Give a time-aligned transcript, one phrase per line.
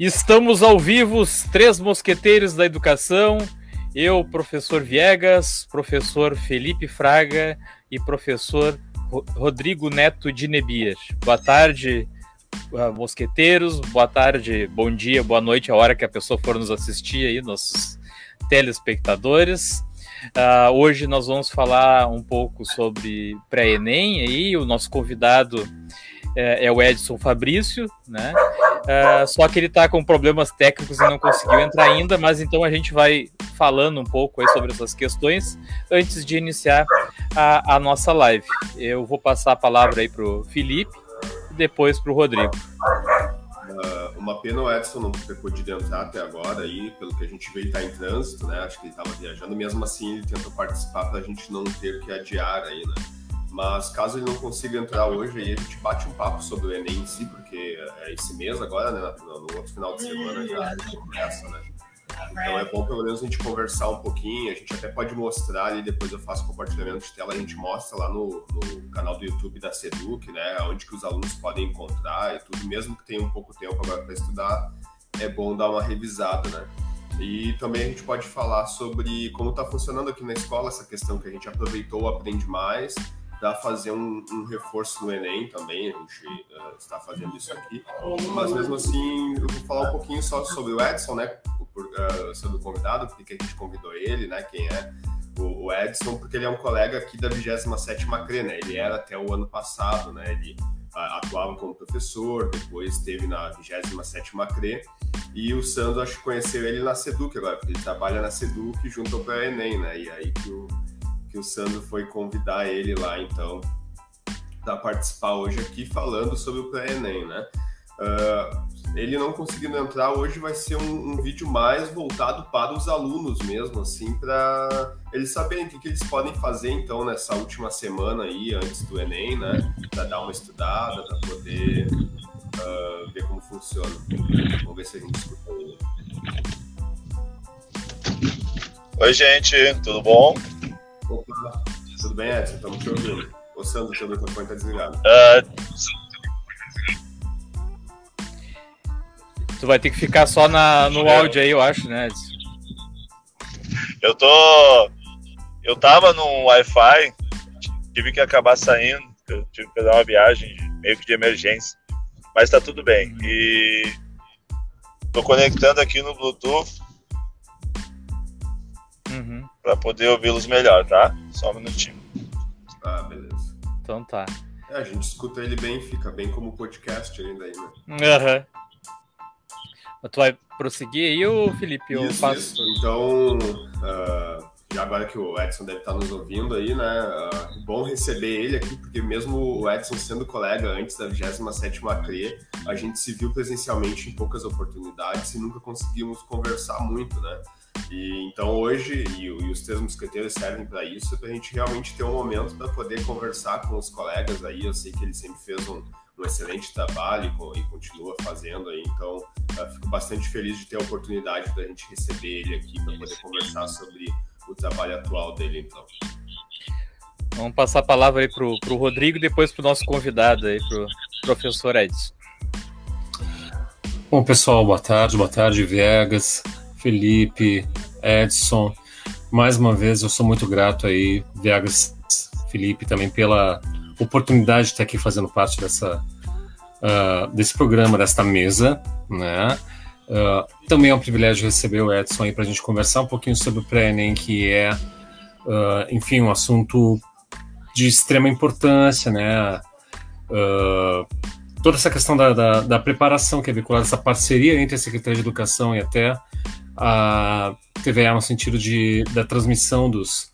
[0.00, 3.36] Estamos ao vivo, os três mosqueteiros da educação.
[3.94, 7.58] Eu, professor Viegas, professor Felipe Fraga
[7.90, 8.80] e professor
[9.36, 10.96] Rodrigo Neto de Nebias.
[11.22, 12.08] Boa tarde,
[12.74, 13.78] ah, mosqueteiros.
[13.78, 17.42] Boa tarde, bom dia, boa noite, a hora que a pessoa for nos assistir aí,
[17.42, 17.98] nossos
[18.48, 19.84] telespectadores.
[20.34, 25.62] Uh, hoje nós vamos falar um pouco sobre pré-ENEM aí, o nosso convidado
[26.36, 28.32] é, é o Edson Fabrício, né?
[28.80, 32.64] Uh, só que ele está com problemas técnicos e não conseguiu entrar ainda, mas então
[32.64, 35.58] a gente vai falando um pouco aí sobre essas questões
[35.90, 36.86] antes de iniciar
[37.36, 38.46] a, a nossa live.
[38.76, 40.96] Eu vou passar a palavra aí para o Felipe
[41.50, 42.50] e depois para o Rodrigo.
[43.70, 47.28] Uh, uma pena o Edson não ter podido entrar até agora aí, pelo que a
[47.28, 48.60] gente vê ele está em trânsito, né?
[48.60, 52.00] Acho que ele estava viajando, mesmo assim ele tentou participar para a gente não ter
[52.00, 53.19] que adiar aí, né?
[53.50, 56.72] Mas caso ele não consiga entrar hoje, aí a gente bate um papo sobre o
[56.72, 59.14] Enem em si, porque é esse mês agora, né?
[59.24, 61.60] No, outro final de semana já começa, né?
[62.30, 65.66] Então é bom pelo menos a gente conversar um pouquinho, a gente até pode mostrar
[65.66, 69.24] ali, depois eu faço compartilhamento de tela, a gente mostra lá no, no canal do
[69.24, 70.58] YouTube da Seduc, né?
[70.62, 74.02] Onde que os alunos podem encontrar e tudo, mesmo que tenha um pouco tempo agora
[74.02, 74.72] para estudar,
[75.18, 76.68] é bom dar uma revisada, né?
[77.18, 81.18] E também a gente pode falar sobre como está funcionando aqui na escola essa questão
[81.18, 82.94] que a gente aproveitou Aprende Mais
[83.40, 87.82] para fazer um, um, reforço no Enem também, a gente uh, está fazendo isso aqui.
[88.34, 91.26] Mas mesmo assim, eu vou falar um pouquinho só sobre o Edson, né?
[91.72, 94.42] Por, uh, convidado, porque a gente convidou ele, né?
[94.42, 94.92] Quem é
[95.38, 98.60] o, o Edson, porque ele é um colega aqui da 27ª CRE, né?
[98.62, 100.32] Ele era até o ano passado, né?
[100.32, 100.54] Ele
[100.94, 104.82] uh, atuava como professor, depois esteve na 27ª CRE,
[105.34, 108.86] e o Sandro, acho que conheceu ele na Seduc agora, porque ele trabalha na Seduc
[108.90, 109.98] junto ao Enem, né?
[109.98, 110.68] E aí que o
[111.30, 113.60] que o Sandro foi convidar ele lá, então,
[114.64, 117.46] para participar hoje aqui falando sobre o pré-ENEM, né?
[118.00, 122.88] Uh, ele não conseguindo entrar hoje vai ser um, um, vídeo mais voltado para os
[122.88, 127.70] alunos mesmo, assim, para eles saberem o que, que, eles podem fazer então nessa última
[127.70, 129.74] semana aí antes do Enem, né?
[129.90, 133.94] Para dar uma estudada, para poder uh, ver como funciona.
[134.64, 135.50] Vamos ver se a gente escuta.
[138.98, 140.34] Oi, gente, tudo bom?
[142.00, 142.54] Tudo bem, Edson?
[142.56, 143.30] Estamos te ouvindo.
[143.56, 144.96] O Sandro, seu microfone está desligado.
[144.96, 145.42] Uh,
[149.60, 151.18] tu vai ter que ficar só na, no é.
[151.18, 152.30] áudio aí, eu acho, né, Edson?
[154.00, 154.90] Eu tô.
[155.62, 157.12] Eu tava no Wi-Fi,
[157.92, 159.04] tive que acabar saindo,
[159.52, 161.78] tive que fazer uma viagem meio que de emergência.
[162.34, 163.14] Mas tá tudo bem.
[163.22, 163.92] E
[165.12, 166.80] tô conectando aqui no Bluetooth
[169.62, 171.14] para poder ouvi-los melhor, tá?
[171.40, 171.96] Só um minutinho.
[172.82, 173.56] Ah, beleza.
[173.80, 174.26] Então tá.
[174.68, 177.52] É, a gente escuta ele bem, fica bem como podcast ainda aí,
[177.88, 177.96] né?
[178.14, 178.46] Aham.
[180.02, 180.08] Uhum.
[180.10, 181.94] Tu vai prosseguir aí, ou Felipe?
[181.94, 182.38] Eu isso, faço...
[182.38, 182.62] isso.
[182.76, 187.02] Então, uh, agora que o Edson deve estar nos ouvindo aí, né?
[187.02, 192.38] Uh, bom receber ele aqui, porque mesmo o Edson sendo colega antes da 27ª CRE,
[192.66, 197.42] a gente se viu presencialmente em poucas oportunidades e nunca conseguimos conversar muito, né?
[197.90, 201.94] E então hoje, e, e os três mosqueteiros servem para isso, para a gente realmente
[201.94, 204.64] ter um momento para poder conversar com os colegas aí.
[204.64, 205.82] Eu sei que ele sempre fez um,
[206.18, 209.18] um excelente trabalho e, e, continua fazendo aí, então
[209.72, 213.66] fico bastante feliz de ter a oportunidade da gente receber ele aqui para poder conversar
[213.68, 214.06] sobre
[214.48, 215.84] o trabalho atual dele, então.
[217.36, 220.58] Vamos passar a palavra aí para o Rodrigo e depois para o nosso convidado aí,
[220.68, 220.86] para o
[221.22, 222.12] professor Edson.
[224.10, 226.42] Bom, pessoal, boa tarde, boa tarde, Viegas.
[226.80, 227.66] Felipe,
[228.02, 228.74] Edson.
[229.30, 231.96] Mais uma vez, eu sou muito grato aí, Viagas,
[232.50, 233.60] Felipe, também pela
[233.98, 236.02] oportunidade de estar aqui fazendo parte dessa,
[236.82, 239.56] uh, desse programa, desta mesa, né?
[240.08, 243.36] Uh, também é um privilégio receber o Edson aí para a gente conversar um pouquinho
[243.36, 246.98] sobre o pré-ENEM, que é, uh, enfim, um assunto
[247.74, 249.60] de extrema importância, né?
[251.62, 255.16] toda essa questão da, da, da, preparação que é vinculada, essa parceria entre a Secretaria
[255.16, 256.16] de Educação e até
[256.80, 257.54] a
[257.84, 260.32] TVA no sentido de, da transmissão dos,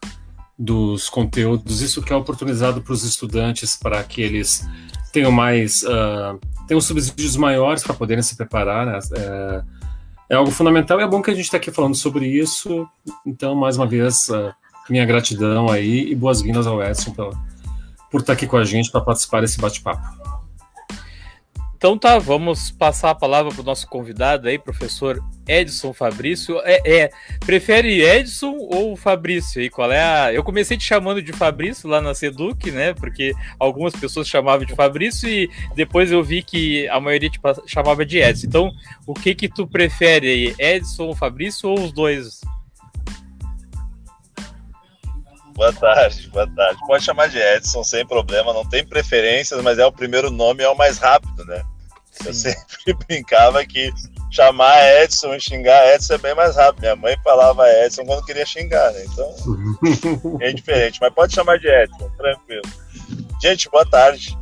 [0.57, 4.65] dos conteúdos, isso que é oportunizado para os estudantes para que eles
[5.13, 6.39] tenham mais uh,
[6.69, 8.99] tenham subsídios maiores para poderem se preparar, né?
[9.17, 9.63] é,
[10.31, 12.89] é, algo fundamental e é bom que a gente está aqui falando sobre isso.
[13.25, 14.53] Então, mais uma vez, uh,
[14.89, 17.31] minha gratidão aí e boas-vindas ao Edson pra,
[18.11, 20.26] por estar tá aqui com a gente para participar desse bate-papo.
[21.77, 26.59] Então tá, vamos passar a palavra para o nosso convidado aí, professor Edson Fabrício.
[26.65, 27.11] É, é,
[27.45, 29.61] prefere Edson ou Fabrício?
[29.61, 30.33] E qual é a?
[30.33, 32.95] Eu comecei te chamando de Fabrício lá na Seduc, né?
[32.95, 38.07] Porque algumas pessoas chamavam de Fabrício e depois eu vi que a maioria te chamava
[38.07, 38.47] de Edson.
[38.47, 38.73] Então,
[39.07, 42.41] o que que tu prefere aí, Edson ou Fabrício ou os dois?
[45.57, 46.79] Boa tarde, boa tarde.
[46.87, 50.69] Pode chamar de Edson sem problema, não tem preferências, mas é o primeiro nome é
[50.69, 51.65] o mais rápido, né?
[52.11, 52.29] Sim.
[52.29, 53.91] Eu sempre brincava que
[54.31, 56.83] chamar Edson e xingar Edson é bem mais rápido.
[56.83, 59.05] Minha mãe falava Edson quando queria xingar, né?
[59.05, 59.35] Então
[60.41, 62.63] é diferente, mas pode chamar de Edson, tranquilo.
[63.41, 64.37] Gente, boa tarde.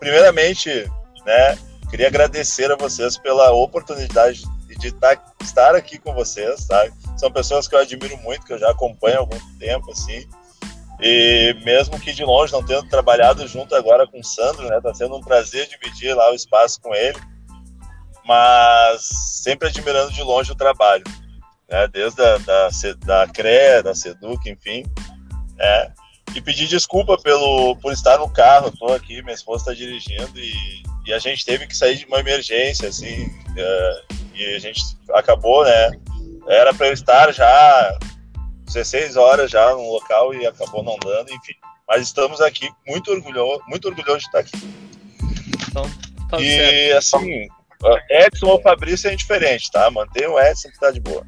[0.00, 0.90] Primeiramente,
[1.24, 1.58] né,
[1.90, 6.88] queria agradecer a vocês pela oportunidade de tá, estar aqui com vocês, tá?
[7.16, 10.26] São pessoas que eu admiro muito, que eu já acompanho há algum tempo, assim.
[11.02, 14.80] E mesmo que de longe, não tendo trabalhado junto agora com o Sandro, né?
[14.80, 17.18] Tá sendo um prazer dividir lá o espaço com ele.
[18.24, 19.02] Mas
[19.42, 21.04] sempre admirando de longe o trabalho,
[21.68, 21.88] né?
[21.88, 22.68] Desde a, da,
[23.04, 24.84] da CRE, da SEDUC, enfim.
[25.58, 25.90] É.
[26.34, 30.52] E pedir desculpa pelo, por estar no carro, tô aqui, minha esposa está dirigindo e,
[31.06, 34.80] e, a gente teve que sair de uma emergência, assim, uh, e a gente
[35.12, 35.90] acabou, né?
[36.46, 37.98] Era para eu estar já
[38.72, 41.54] 16 horas já no local e acabou não dando, enfim.
[41.88, 44.56] Mas estamos aqui muito orgulhoso, muito orgulhoso de estar aqui.
[45.68, 45.82] Então,
[46.28, 46.96] tá e certo.
[46.98, 47.48] assim,
[48.10, 49.90] Edson ou Fabrício é diferente, tá?
[49.90, 51.26] Mantém o Edson que tá de boa.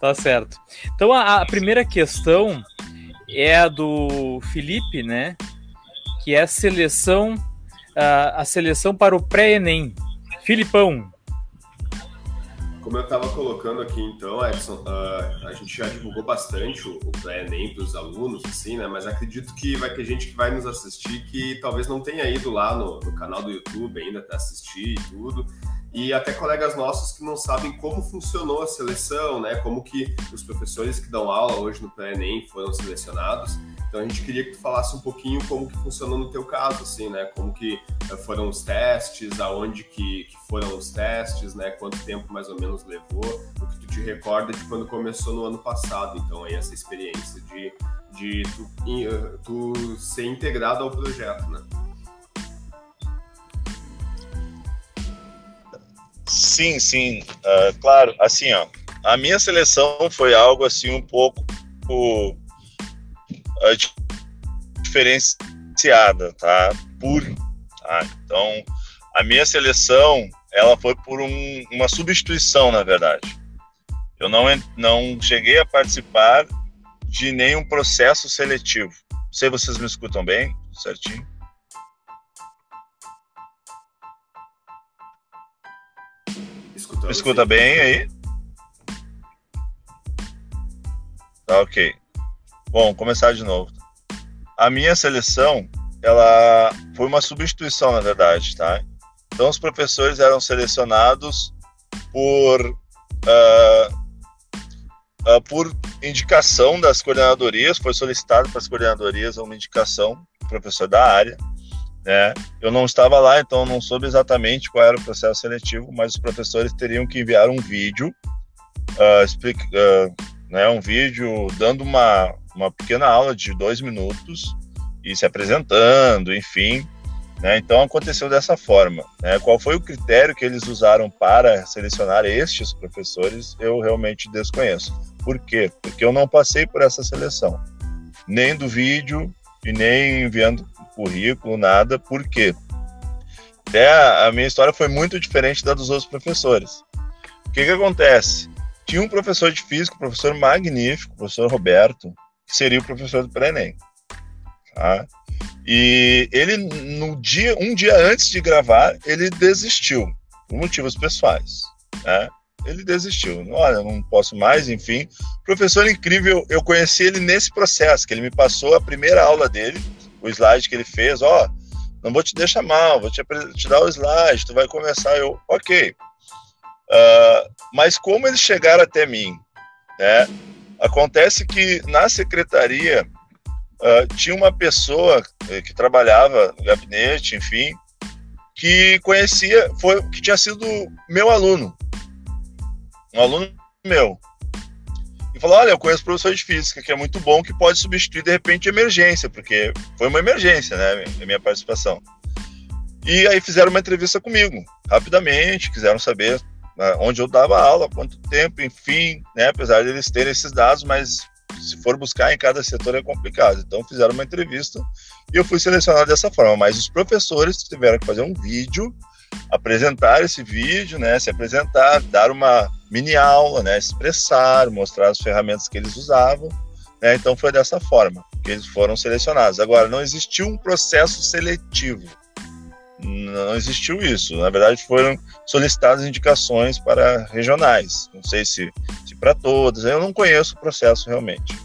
[0.00, 0.58] Tá certo.
[0.94, 2.62] Então a, a primeira questão
[3.30, 5.36] é a do Felipe, né?
[6.24, 7.34] Que é a seleção,
[7.96, 9.94] a, a seleção para o pré-ENEM.
[10.42, 11.11] Filipão,
[12.82, 17.12] como eu estava colocando aqui, então, Edson, uh, a gente já divulgou bastante o, o
[17.22, 18.86] pré-ENEM para os alunos, assim, né?
[18.88, 22.50] Mas acredito que vai ter gente que vai nos assistir que talvez não tenha ido
[22.50, 25.46] lá no, no canal do YouTube ainda para assistir e tudo.
[25.94, 29.56] E até colegas nossos que não sabem como funcionou a seleção, né?
[29.56, 33.58] Como que os professores que dão aula hoje no pré-ENEM foram selecionados.
[33.92, 36.82] Então a gente queria que tu falasse um pouquinho como que funcionou no teu caso,
[36.82, 37.26] assim, né?
[37.36, 37.78] Como que
[38.10, 41.72] eh, foram os testes, aonde que, que foram os testes, né?
[41.72, 43.22] Quanto tempo mais ou menos levou,
[43.60, 47.38] o que tu te recorda de quando começou no ano passado, então aí essa experiência
[47.42, 47.70] de,
[48.16, 51.62] de tu, eh, tu ser integrado ao projeto, né?
[56.26, 58.66] Sim, sim, uh, claro, assim, ó,
[59.04, 61.44] a minha seleção foi algo assim um pouco
[64.82, 66.70] diferenciada, tá?
[67.00, 67.22] Por,
[67.80, 68.00] tá?
[68.24, 68.64] Então,
[69.14, 73.20] a minha seleção, ela foi por um, uma substituição, na verdade.
[74.18, 74.44] Eu não,
[74.76, 76.46] não cheguei a participar
[77.06, 78.92] de nenhum processo seletivo.
[79.12, 81.26] Não sei se vocês me escutam bem, certinho?
[86.76, 88.08] Escutando, me escuta bem aí?
[91.46, 92.01] Tá ok.
[92.72, 93.70] Bom, começar de novo.
[94.56, 95.68] A minha seleção,
[96.02, 98.80] ela foi uma substituição, na verdade, tá?
[99.34, 101.52] Então, os professores eram selecionados
[102.10, 103.94] por, uh,
[105.28, 105.70] uh, por
[106.02, 110.16] indicação das coordenadorias, foi solicitado para as coordenadorias uma indicação
[110.48, 111.36] professor da área,
[112.06, 112.32] né?
[112.62, 116.20] Eu não estava lá, então não soube exatamente qual era o processo seletivo, mas os
[116.20, 118.08] professores teriam que enviar um vídeo,
[118.92, 119.62] uh, explica,
[120.48, 124.54] né, um vídeo dando uma, uma pequena aula de dois minutos
[125.04, 126.86] e se apresentando, enfim.
[127.40, 127.58] Né?
[127.58, 129.04] Então aconteceu dessa forma.
[129.20, 129.38] Né?
[129.40, 133.56] Qual foi o critério que eles usaram para selecionar estes professores?
[133.58, 134.92] Eu realmente desconheço.
[135.24, 135.70] Por quê?
[135.82, 137.60] Porque eu não passei por essa seleção,
[138.26, 139.32] nem do vídeo
[139.64, 141.98] e nem enviando currículo, nada.
[141.98, 142.54] Por quê?
[143.66, 146.84] Até a, minha história foi muito diferente da dos outros professores.
[147.46, 148.50] O que, que acontece?
[148.86, 152.12] Tinha um professor de física, um professor magnífico, professor Roberto,
[152.52, 153.76] seria o professor do pré-ENEM.
[154.74, 155.06] Tá?
[155.66, 160.06] E ele, no dia, um dia antes de gravar, ele desistiu,
[160.48, 161.62] por motivos pessoais.
[162.04, 162.28] Né?
[162.66, 163.44] Ele desistiu.
[163.52, 165.08] Olha, não posso mais, enfim.
[165.44, 169.80] Professor incrível, eu conheci ele nesse processo, que ele me passou a primeira aula dele,
[170.20, 171.48] o slide que ele fez, ó,
[172.02, 173.22] não vou te deixar mal, vou te,
[173.54, 175.94] te dar o slide, tu vai começar, eu, ok.
[176.90, 179.38] Uh, mas como eles chegaram até mim,
[179.98, 180.28] né?
[180.82, 183.06] Acontece que na secretaria
[183.80, 187.72] uh, tinha uma pessoa eh, que trabalhava no gabinete, enfim,
[188.56, 190.66] que conhecia, foi que tinha sido
[191.08, 191.72] meu aluno,
[193.14, 193.48] um aluno
[193.86, 194.18] meu.
[195.32, 198.24] E falou: Olha, eu conheço professor de física, que é muito bom, que pode substituir
[198.24, 201.04] de repente emergência, porque foi uma emergência, né?
[201.22, 202.02] A minha participação.
[203.06, 206.40] E aí fizeram uma entrevista comigo, rapidamente, quiseram saber
[206.98, 211.26] onde eu dava aula, quanto tempo, enfim, né, apesar de eles terem esses dados, mas
[211.60, 213.60] se for buscar em cada setor é complicado.
[213.60, 214.80] Então fizeram uma entrevista
[215.32, 216.56] e eu fui selecionado dessa forma.
[216.56, 218.94] Mas os professores tiveram que fazer um vídeo,
[219.50, 225.68] apresentar esse vídeo, né, se apresentar, dar uma mini aula, né, expressar, mostrar as ferramentas
[225.68, 226.48] que eles usavam.
[227.00, 229.60] Né, então foi dessa forma que eles foram selecionados.
[229.60, 232.06] Agora não existiu um processo seletivo.
[233.04, 234.36] Não existiu isso.
[234.36, 238.08] Na verdade, foram solicitadas indicações para regionais.
[238.14, 238.72] Não sei se,
[239.06, 239.84] se para todas.
[239.84, 241.56] Eu não conheço o processo realmente.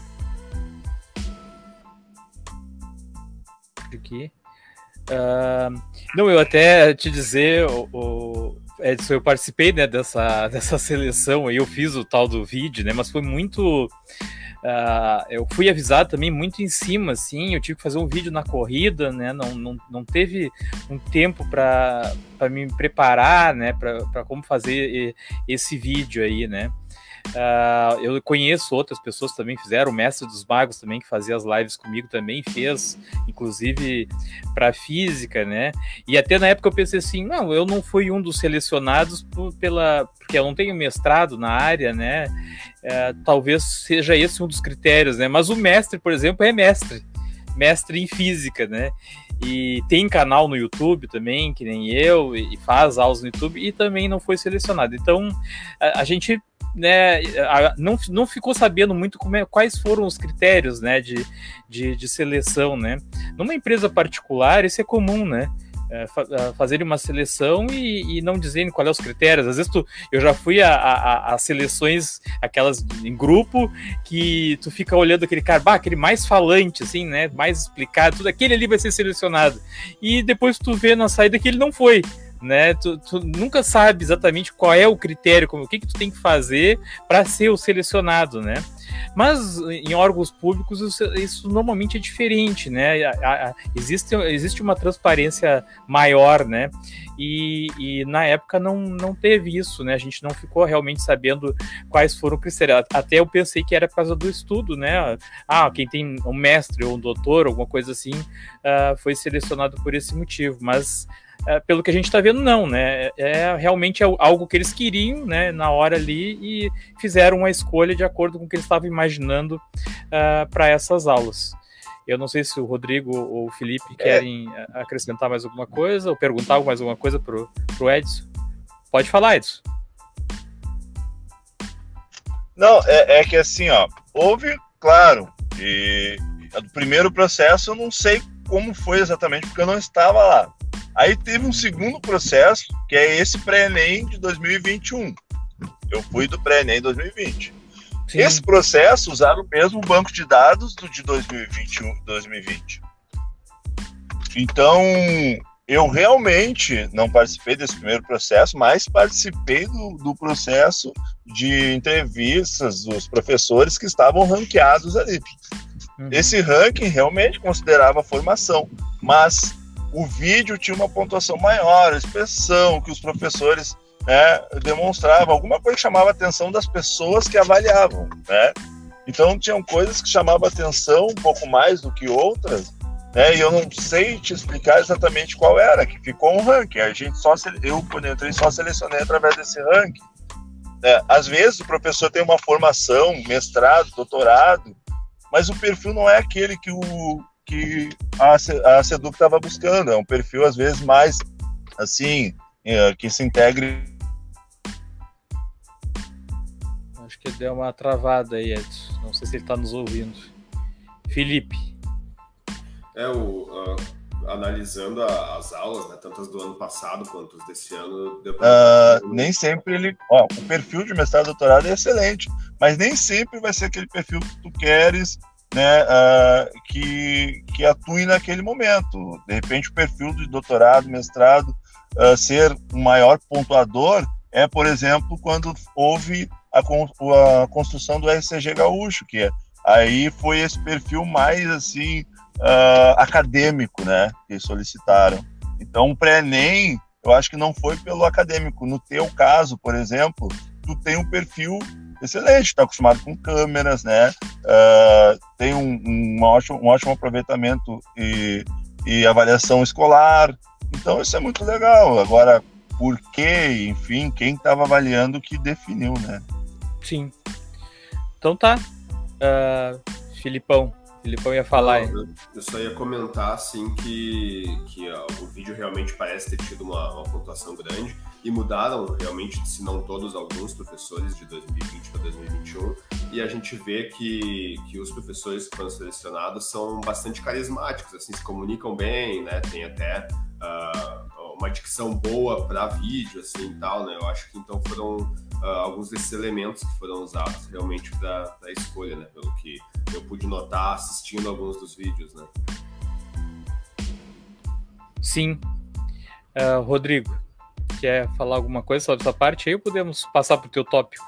[3.92, 4.30] Aqui.
[5.10, 5.80] Uh,
[6.14, 11.66] não, eu até te dizer, o, o, Edson, eu participei né, dessa, dessa seleção eu
[11.66, 12.92] fiz o tal do vídeo, né?
[12.92, 13.88] Mas foi muito
[14.58, 18.32] Uh, eu fui avisado também muito em cima, assim, eu tive que fazer um vídeo
[18.32, 19.32] na corrida, né?
[19.32, 20.50] Não, não, não teve
[20.90, 22.12] um tempo para
[22.50, 23.72] me preparar, né?
[23.72, 25.14] Para como fazer
[25.46, 26.72] esse vídeo aí, né?
[27.28, 31.36] Uh, eu conheço outras pessoas que também fizeram, o Mestre dos Magos também, que fazia
[31.36, 34.08] as lives comigo, também fez, inclusive
[34.54, 35.72] para física, né?
[36.06, 39.26] E até na época eu pensei assim: não, eu não fui um dos selecionados
[39.58, 42.26] pela, porque eu não tenho mestrado na área, né?
[42.82, 45.28] Uh, talvez seja esse um dos critérios, né?
[45.28, 47.04] Mas o mestre, por exemplo, é mestre,
[47.56, 48.90] mestre em física, né?
[49.40, 53.70] e tem canal no YouTube também, que nem eu, e faz aulas no YouTube, e
[53.70, 54.94] também não foi selecionado.
[54.94, 55.28] Então,
[55.80, 56.40] a, a gente
[56.74, 57.20] né,
[57.76, 61.26] não, não ficou sabendo muito é, quais foram os critérios né, de,
[61.68, 62.76] de, de, seleção.
[62.76, 62.98] Né?
[63.36, 65.50] Numa empresa particular, isso é comum, né?
[65.90, 66.04] É,
[66.52, 69.46] fazerem uma seleção e, e, não dizendo qual é os critérios.
[69.46, 73.72] Às vezes tu, eu já fui a, a, a, seleções, aquelas em grupo,
[74.04, 77.28] que tu fica olhando aquele cara, bah, aquele mais falante, assim, né?
[77.28, 79.58] Mais explicado, tudo aquele ali vai ser selecionado.
[80.02, 82.02] E depois tu vê na saída que ele não foi
[82.42, 82.74] né?
[82.74, 86.10] Tu, tu, nunca sabe exatamente qual é o critério, como, o que, que tu tem
[86.10, 88.62] que fazer para ser o selecionado, né?
[89.14, 93.04] Mas em órgãos públicos isso, isso normalmente é diferente, né?
[93.04, 93.10] A,
[93.48, 96.70] a, existe, existe uma transparência maior, né?
[97.18, 99.94] E, e, na época não, não teve isso, né?
[99.94, 101.54] A gente não ficou realmente sabendo
[101.88, 102.84] quais foram os critérios.
[102.92, 105.18] Até eu pensei que era por causa do estudo, né?
[105.46, 109.94] Ah, quem tem um mestre ou um doutor, alguma coisa assim, uh, foi selecionado por
[109.94, 111.08] esse motivo, mas
[111.66, 113.06] pelo que a gente está vendo, não, né?
[113.06, 117.94] É, é realmente algo que eles queriam, né, na hora ali e fizeram uma escolha
[117.94, 119.60] de acordo com o que eles estavam imaginando uh,
[120.10, 121.52] é, para essas aulas.
[122.06, 124.02] Eu não sei se o Rodrigo ou o Felipe é.
[124.02, 124.80] querem é.
[124.80, 128.26] acrescentar mais alguma coisa ou perguntar mais alguma coisa para o Edson.
[128.90, 129.62] Pode falar, Edson.
[132.56, 136.16] Não, é, é que assim, ó, houve, claro, e
[136.52, 140.54] do primeiro processo eu não sei como foi exatamente, porque eu não estava lá.
[140.98, 145.14] Aí teve um segundo processo, que é esse pré-ENEM de 2021.
[145.92, 147.54] Eu fui do pré-ENEM 2020.
[148.08, 148.18] Sim.
[148.18, 152.80] Esse processo usaram o mesmo banco de dados do de 2021, 2020.
[154.34, 154.82] Então,
[155.68, 160.92] eu realmente não participei desse primeiro processo, mas participei do, do processo
[161.24, 165.20] de entrevistas dos professores que estavam ranqueados ali.
[165.96, 166.08] Uhum.
[166.10, 168.68] Esse ranking realmente considerava formação,
[169.00, 169.54] mas
[169.92, 173.76] o vídeo tinha uma pontuação maior, a expressão que os professores
[174.06, 178.52] né, demonstravam, alguma coisa que chamava a atenção das pessoas que avaliavam, né?
[179.06, 182.72] Então tinham coisas que chamavam atenção um pouco mais do que outras,
[183.14, 183.34] né?
[183.34, 186.80] E eu não sei te explicar exatamente qual era, que ficou um ranking.
[186.80, 190.02] A gente só eu quando entrei só selecionei através desse ranking.
[190.82, 194.76] É, às vezes o professor tem uma formação, mestrado, doutorado,
[195.32, 197.88] mas o perfil não é aquele que o que
[198.18, 198.34] a,
[198.78, 199.90] a Seduc estava buscando.
[199.90, 201.18] É um perfil, às vezes, mais
[201.78, 203.82] assim, é, que se integre.
[207.04, 209.00] Acho que deu uma travada aí, Edson.
[209.02, 210.16] Não sei se ele está nos ouvindo.
[211.08, 211.56] Felipe.
[212.94, 213.76] É, o, uh,
[214.28, 218.20] analisando a, as aulas, né, tanto as do ano passado quanto as desse ano.
[218.26, 219.96] Uh, nem sempre ele.
[220.10, 222.28] Ó, o perfil de mestrado e doutorado é excelente,
[222.60, 225.18] mas nem sempre vai ser aquele perfil que tu queres
[225.54, 229.20] né, uh, que, que atue naquele momento.
[229.26, 231.54] De repente, o perfil de doutorado, mestrado,
[231.96, 238.54] uh, ser um maior pontuador é, por exemplo, quando houve a, a construção do RCG
[238.54, 239.28] Gaúcho, que
[239.64, 242.02] aí foi esse perfil mais assim
[242.38, 245.24] uh, acadêmico, né, que solicitaram.
[245.60, 248.66] Então, o pré-ENEM, eu acho que não foi pelo acadêmico.
[248.66, 250.28] No teu caso, por exemplo,
[250.62, 251.58] tu tem um perfil
[252.02, 254.10] excelente, está acostumado com câmeras, né?
[254.10, 258.44] Uh, tem um, um, ótimo, um ótimo aproveitamento e,
[258.86, 260.36] e avaliação escolar,
[260.74, 261.98] Então isso é muito legal.
[261.98, 262.42] Agora,
[262.78, 263.68] por quê?
[263.68, 266.22] Enfim, quem estava avaliando que definiu, né?
[266.82, 267.10] Sim.
[268.18, 268.56] Então tá.
[268.56, 269.80] Uh,
[270.22, 271.86] Filipão, Filipão ia falar.
[271.86, 276.44] Não, eu, eu, só ia comentar assim que, que uh, o vídeo realmente parece ter
[276.44, 281.90] tido uma, uma, pontuação grande e mudaram realmente, se não todos, alguns professores de 2020
[281.90, 282.74] para 2021.
[283.12, 288.12] E a gente vê que, que os professores que foram selecionados são bastante carismáticos, assim,
[288.12, 289.40] se comunicam bem, né?
[289.40, 290.08] Tem até
[290.42, 293.96] uh, uma dicção boa para vídeo, assim, e tal, né?
[294.00, 298.52] Eu acho que então foram uh, alguns desses elementos que foram usados realmente para a
[298.52, 299.04] escolha, né?
[299.06, 299.58] Pelo que
[299.94, 302.26] eu pude notar assistindo alguns dos vídeos, né?
[305.00, 305.40] Sim.
[306.36, 307.16] Uh, Rodrigo,
[307.80, 311.04] quer falar alguma coisa sobre essa parte aí ou podemos passar para o teu tópico?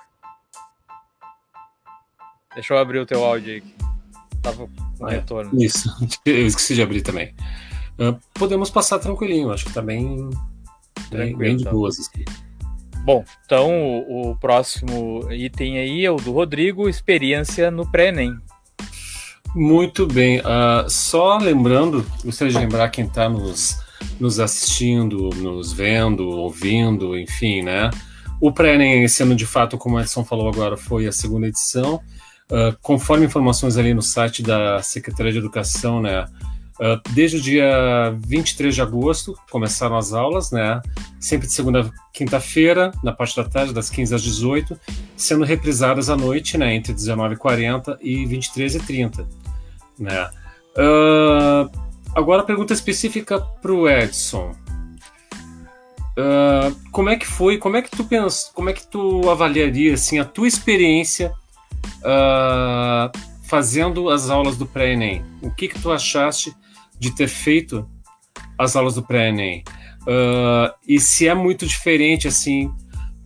[2.54, 3.62] Deixa eu abrir o teu áudio aí.
[4.42, 4.68] Tava
[4.98, 5.50] com é, retorno.
[5.62, 5.88] Isso,
[6.24, 7.34] eu esqueci de abrir também.
[7.98, 10.30] Uh, podemos passar tranquilinho, acho que tá bem,
[11.10, 11.72] bem, bem de então.
[11.72, 12.00] boas.
[12.00, 12.24] Assim.
[13.04, 18.36] Bom, então o, o, próximo item aí é o do Rodrigo, experiência no pré-ENEM.
[19.54, 20.40] Muito bem.
[20.40, 23.80] Uh, só lembrando, gostaria de lembrar quem está nos,
[24.20, 27.90] nos assistindo, nos vendo, ouvindo, enfim, né?
[28.40, 32.00] O pré-ENEM esse ano, de fato, como o Edson falou agora, foi a segunda edição.
[32.50, 36.26] Uh, conforme informações ali no site da Secretaria de Educação, né?
[36.80, 40.80] Uh, desde o dia 23 de agosto começaram as aulas, né?
[41.20, 44.80] Sempre de segunda a quinta-feira, na parte da tarde, das 15 às 18,
[45.14, 46.74] sendo reprisadas à noite, né?
[46.74, 49.26] Entre 19h40 e 23h30,
[49.98, 50.30] né?
[50.74, 51.70] Uh,
[52.14, 54.56] agora, pergunta específica para o Edson.
[56.16, 57.58] Uh, como é que foi?
[57.58, 58.50] Como é que tu pensa?
[58.54, 61.30] Como é que tu avaliaria assim a tua experiência
[63.42, 65.22] fazendo as aulas do pré-ENEM?
[65.42, 66.54] O que que tu achaste
[67.00, 67.88] de ter feito
[68.58, 69.64] as aulas do pré-ENEM.
[70.02, 72.72] Uh, e se é muito diferente, assim,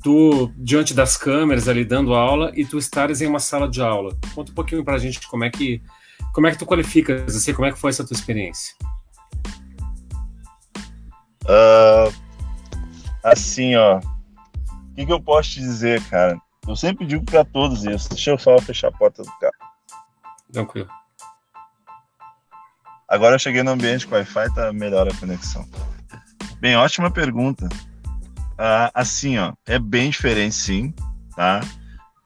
[0.03, 4.17] tu diante das câmeras ali dando aula e tu estares em uma sala de aula.
[4.35, 5.83] Conta um pouquinho pra gente como é que,
[6.33, 8.75] como é que tu qualificas, assim, como é que foi essa tua experiência?
[11.45, 12.15] Uh,
[13.23, 16.41] assim, ó, o que, que eu posso te dizer, cara?
[16.67, 18.09] Eu sempre digo para todos isso.
[18.09, 19.53] Deixa eu só fechar a porta do carro.
[20.53, 20.89] Tranquilo.
[23.15, 25.65] Agora eu cheguei no ambiente com Wi-Fi, tá melhor a conexão.
[26.59, 27.69] Bem, ótima pergunta.
[28.59, 30.93] Ah, assim, ó, é bem diferente sim,
[31.37, 31.61] tá?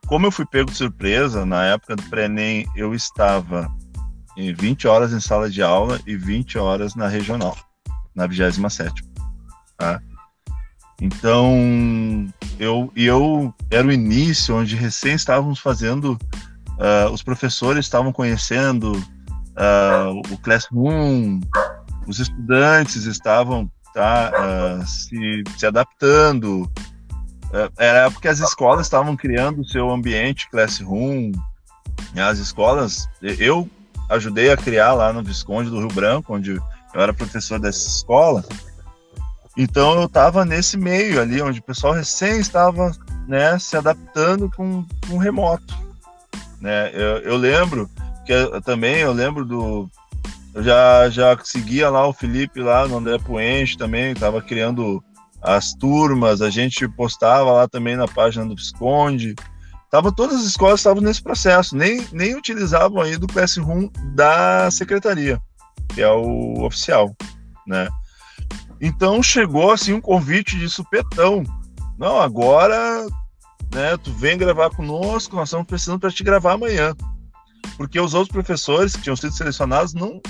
[0.07, 3.71] Como eu fui pego de surpresa, na época do pré-ENEM, eu estava
[4.35, 7.55] em 20 horas em sala de aula e 20 horas na regional,
[8.15, 9.03] na 27
[9.77, 10.01] tá?
[10.99, 16.17] Então, eu, eu era o início onde recém estávamos fazendo,
[16.79, 18.99] uh, os professores estavam conhecendo
[19.59, 21.41] uh, o Classroom,
[22.07, 26.63] os estudantes estavam tá, uh, se, se adaptando.
[27.49, 31.31] Uh, era porque as escolas estavam criando o seu ambiente Classroom.
[32.15, 33.69] As escolas, eu
[34.09, 36.61] ajudei a criar lá no Visconde do Rio Branco, onde eu
[37.01, 38.43] era professor dessa escola.
[39.57, 42.91] Então eu estava nesse meio ali, onde o pessoal recém estava
[43.27, 45.75] né, se adaptando com, com remoto.
[46.61, 46.89] Né?
[46.93, 47.89] Eu, eu lembro
[48.29, 49.89] que eu, também eu lembro do.
[50.53, 55.03] Eu já, já seguia lá o Felipe lá no André Puente também, estava criando
[55.41, 59.33] as turmas, a gente postava lá também na página do Visconde.
[59.89, 65.41] Tava, todas as escolas estavam nesse processo, nem, nem utilizavam aí do Classroom da secretaria,
[65.95, 67.15] que é o oficial,
[67.65, 67.89] né?
[68.79, 71.43] Então chegou assim um convite de supetão.
[71.97, 73.07] Não, agora,
[73.73, 76.93] né, tu vem gravar conosco, nós estamos precisando para te gravar amanhã
[77.77, 80.21] porque os outros professores que tinham sido selecionados não,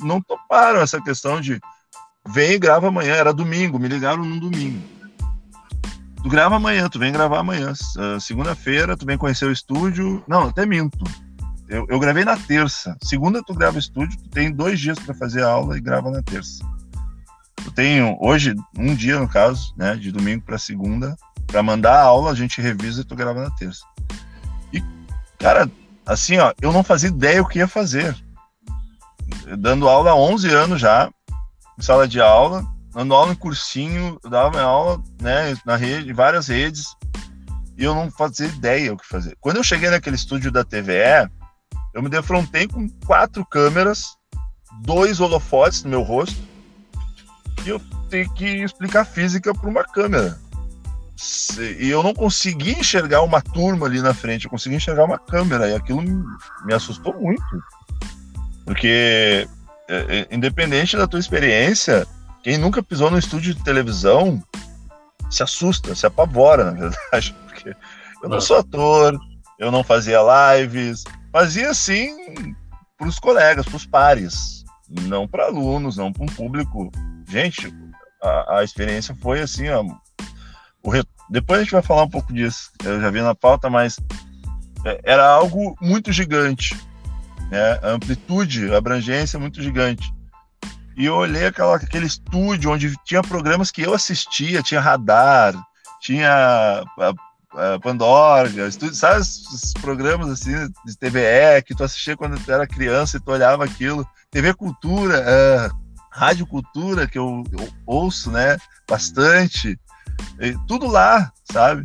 [0.00, 1.60] não toparam essa questão de
[2.28, 3.14] vem e grava amanhã.
[3.14, 4.82] Era domingo, me ligaram num domingo.
[6.22, 7.72] Tu grava amanhã, tu vem gravar amanhã.
[7.96, 10.24] Uh, Segunda-feira, tu vem conhecer o estúdio.
[10.26, 11.04] Não, até minto.
[11.68, 12.96] Eu, eu gravei na terça.
[13.02, 16.22] Segunda, tu grava estúdio, tu tem dois dias para fazer a aula e grava na
[16.22, 16.64] terça.
[17.64, 22.02] Eu tenho hoje um dia, no caso, né, de domingo para segunda, para mandar a
[22.02, 23.84] aula, a gente revisa e tu grava na terça.
[24.72, 24.82] E,
[25.38, 25.68] cara,
[26.06, 28.16] assim, ó, eu não fazia ideia o que ia fazer.
[29.58, 31.10] Dando aula há 11 anos já,
[31.78, 32.64] em sala de aula,
[32.94, 36.86] dando aula em cursinho, dava aula, né, na rede, em várias redes,
[37.76, 39.36] e eu não fazia ideia o que fazer.
[39.40, 41.28] Quando eu cheguei naquele estúdio da TVE,
[41.92, 44.16] eu me defrontei com quatro câmeras,
[44.82, 46.40] dois holofotes no meu rosto,
[47.64, 50.38] e eu tenho que explicar física para uma câmera
[51.80, 55.68] e eu não consegui enxergar uma turma ali na frente, eu consegui enxergar uma câmera,
[55.68, 57.42] e aquilo me assustou muito.
[58.64, 59.48] Porque,
[59.88, 62.06] é, é, independente da tua experiência,
[62.42, 64.42] quem nunca pisou no estúdio de televisão
[65.30, 67.74] se assusta, se apavora, na verdade, porque
[68.22, 69.18] eu não sou ator,
[69.58, 70.18] eu não fazia
[70.56, 72.14] lives, fazia assim
[72.98, 76.90] para os colegas, para os pares, não para alunos, não para um público.
[77.28, 77.72] Gente,
[78.22, 79.84] a, a experiência foi assim, ó,
[80.90, 81.04] re...
[81.30, 82.70] depois a gente vai falar um pouco disso.
[82.84, 83.98] Eu já vi na pauta, mas
[84.84, 86.76] é, era algo muito gigante,
[87.50, 87.78] né?
[87.82, 90.12] Amplitude, abrangência muito gigante.
[90.96, 95.54] E eu olhei aquela, aquele estúdio onde tinha programas que eu assistia, tinha Radar,
[96.00, 96.82] tinha
[97.82, 100.52] Pandorga, estúdio, sabe esses programas assim
[100.84, 105.20] de TVE que tu assistia quando tu era criança e tu olhava aquilo, TV Cultura,
[105.20, 105.76] uh,
[106.10, 109.78] Rádio Cultura que eu, eu ouço, né, bastante,
[110.66, 111.84] tudo lá, sabe?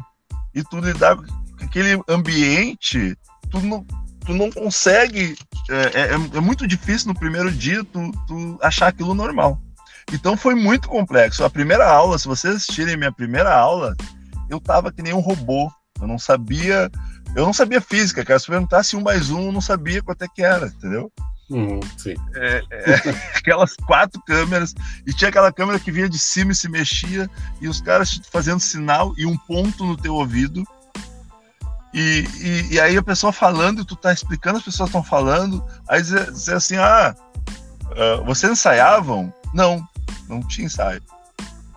[0.54, 3.18] E tu lidar com aquele ambiente,
[3.50, 3.86] tu não,
[4.26, 5.38] tu não consegue.
[5.70, 9.60] É, é, é, muito difícil no primeiro dia tu, tu achar aquilo normal.
[10.12, 11.44] Então foi muito complexo.
[11.44, 13.96] A primeira aula, se vocês assistirem minha primeira aula,
[14.50, 15.72] eu tava que nem um robô.
[16.02, 16.90] Eu não sabia.
[17.36, 18.40] Eu não sabia física, cara.
[18.40, 21.12] Se perguntasse um mais um, eu não sabia quanto é que era, entendeu?
[21.52, 21.82] Uhum,
[22.36, 24.74] é, é, aquelas quatro câmeras,
[25.06, 28.60] e tinha aquela câmera que vinha de cima e se mexia, e os caras fazendo
[28.60, 30.66] sinal e um ponto no teu ouvido,
[31.94, 36.02] e, e, e, aí a pessoa falando, tu tá explicando, as pessoas estão falando, aí
[36.02, 37.14] dizer, dizer assim, ah,
[37.90, 39.34] uh, vocês ensaiavam?
[39.54, 39.86] Não,
[40.30, 41.02] não tinha ensaio.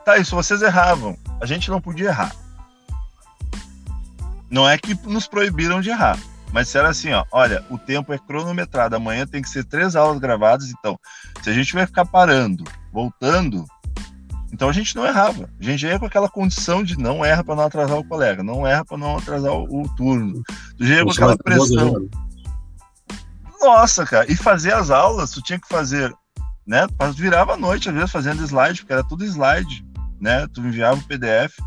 [0.04, 1.18] Tá, isso vocês erravam.
[1.40, 2.34] A gente não podia errar.
[4.48, 6.16] Não é que nos proibiram de errar,
[6.54, 10.20] mas era assim, ó, olha, o tempo é cronometrado, amanhã tem que ser três aulas
[10.20, 10.96] gravadas, então,
[11.42, 12.62] se a gente vai ficar parando,
[12.92, 13.64] voltando,
[14.52, 15.50] então a gente não errava.
[15.58, 18.64] A gente ia com aquela condição de não erra para não atrasar o colega, não
[18.64, 20.44] erra para não atrasar o, o turno.
[20.78, 21.98] Tu já ia com aquela pressão.
[21.98, 22.08] Né?
[23.60, 26.14] Nossa, cara, e fazer as aulas, tu tinha que fazer,
[26.64, 26.86] né?
[27.16, 29.84] Virava a noite, às vezes, fazendo slide, porque era tudo slide,
[30.20, 30.46] né?
[30.54, 31.58] Tu enviava o PDF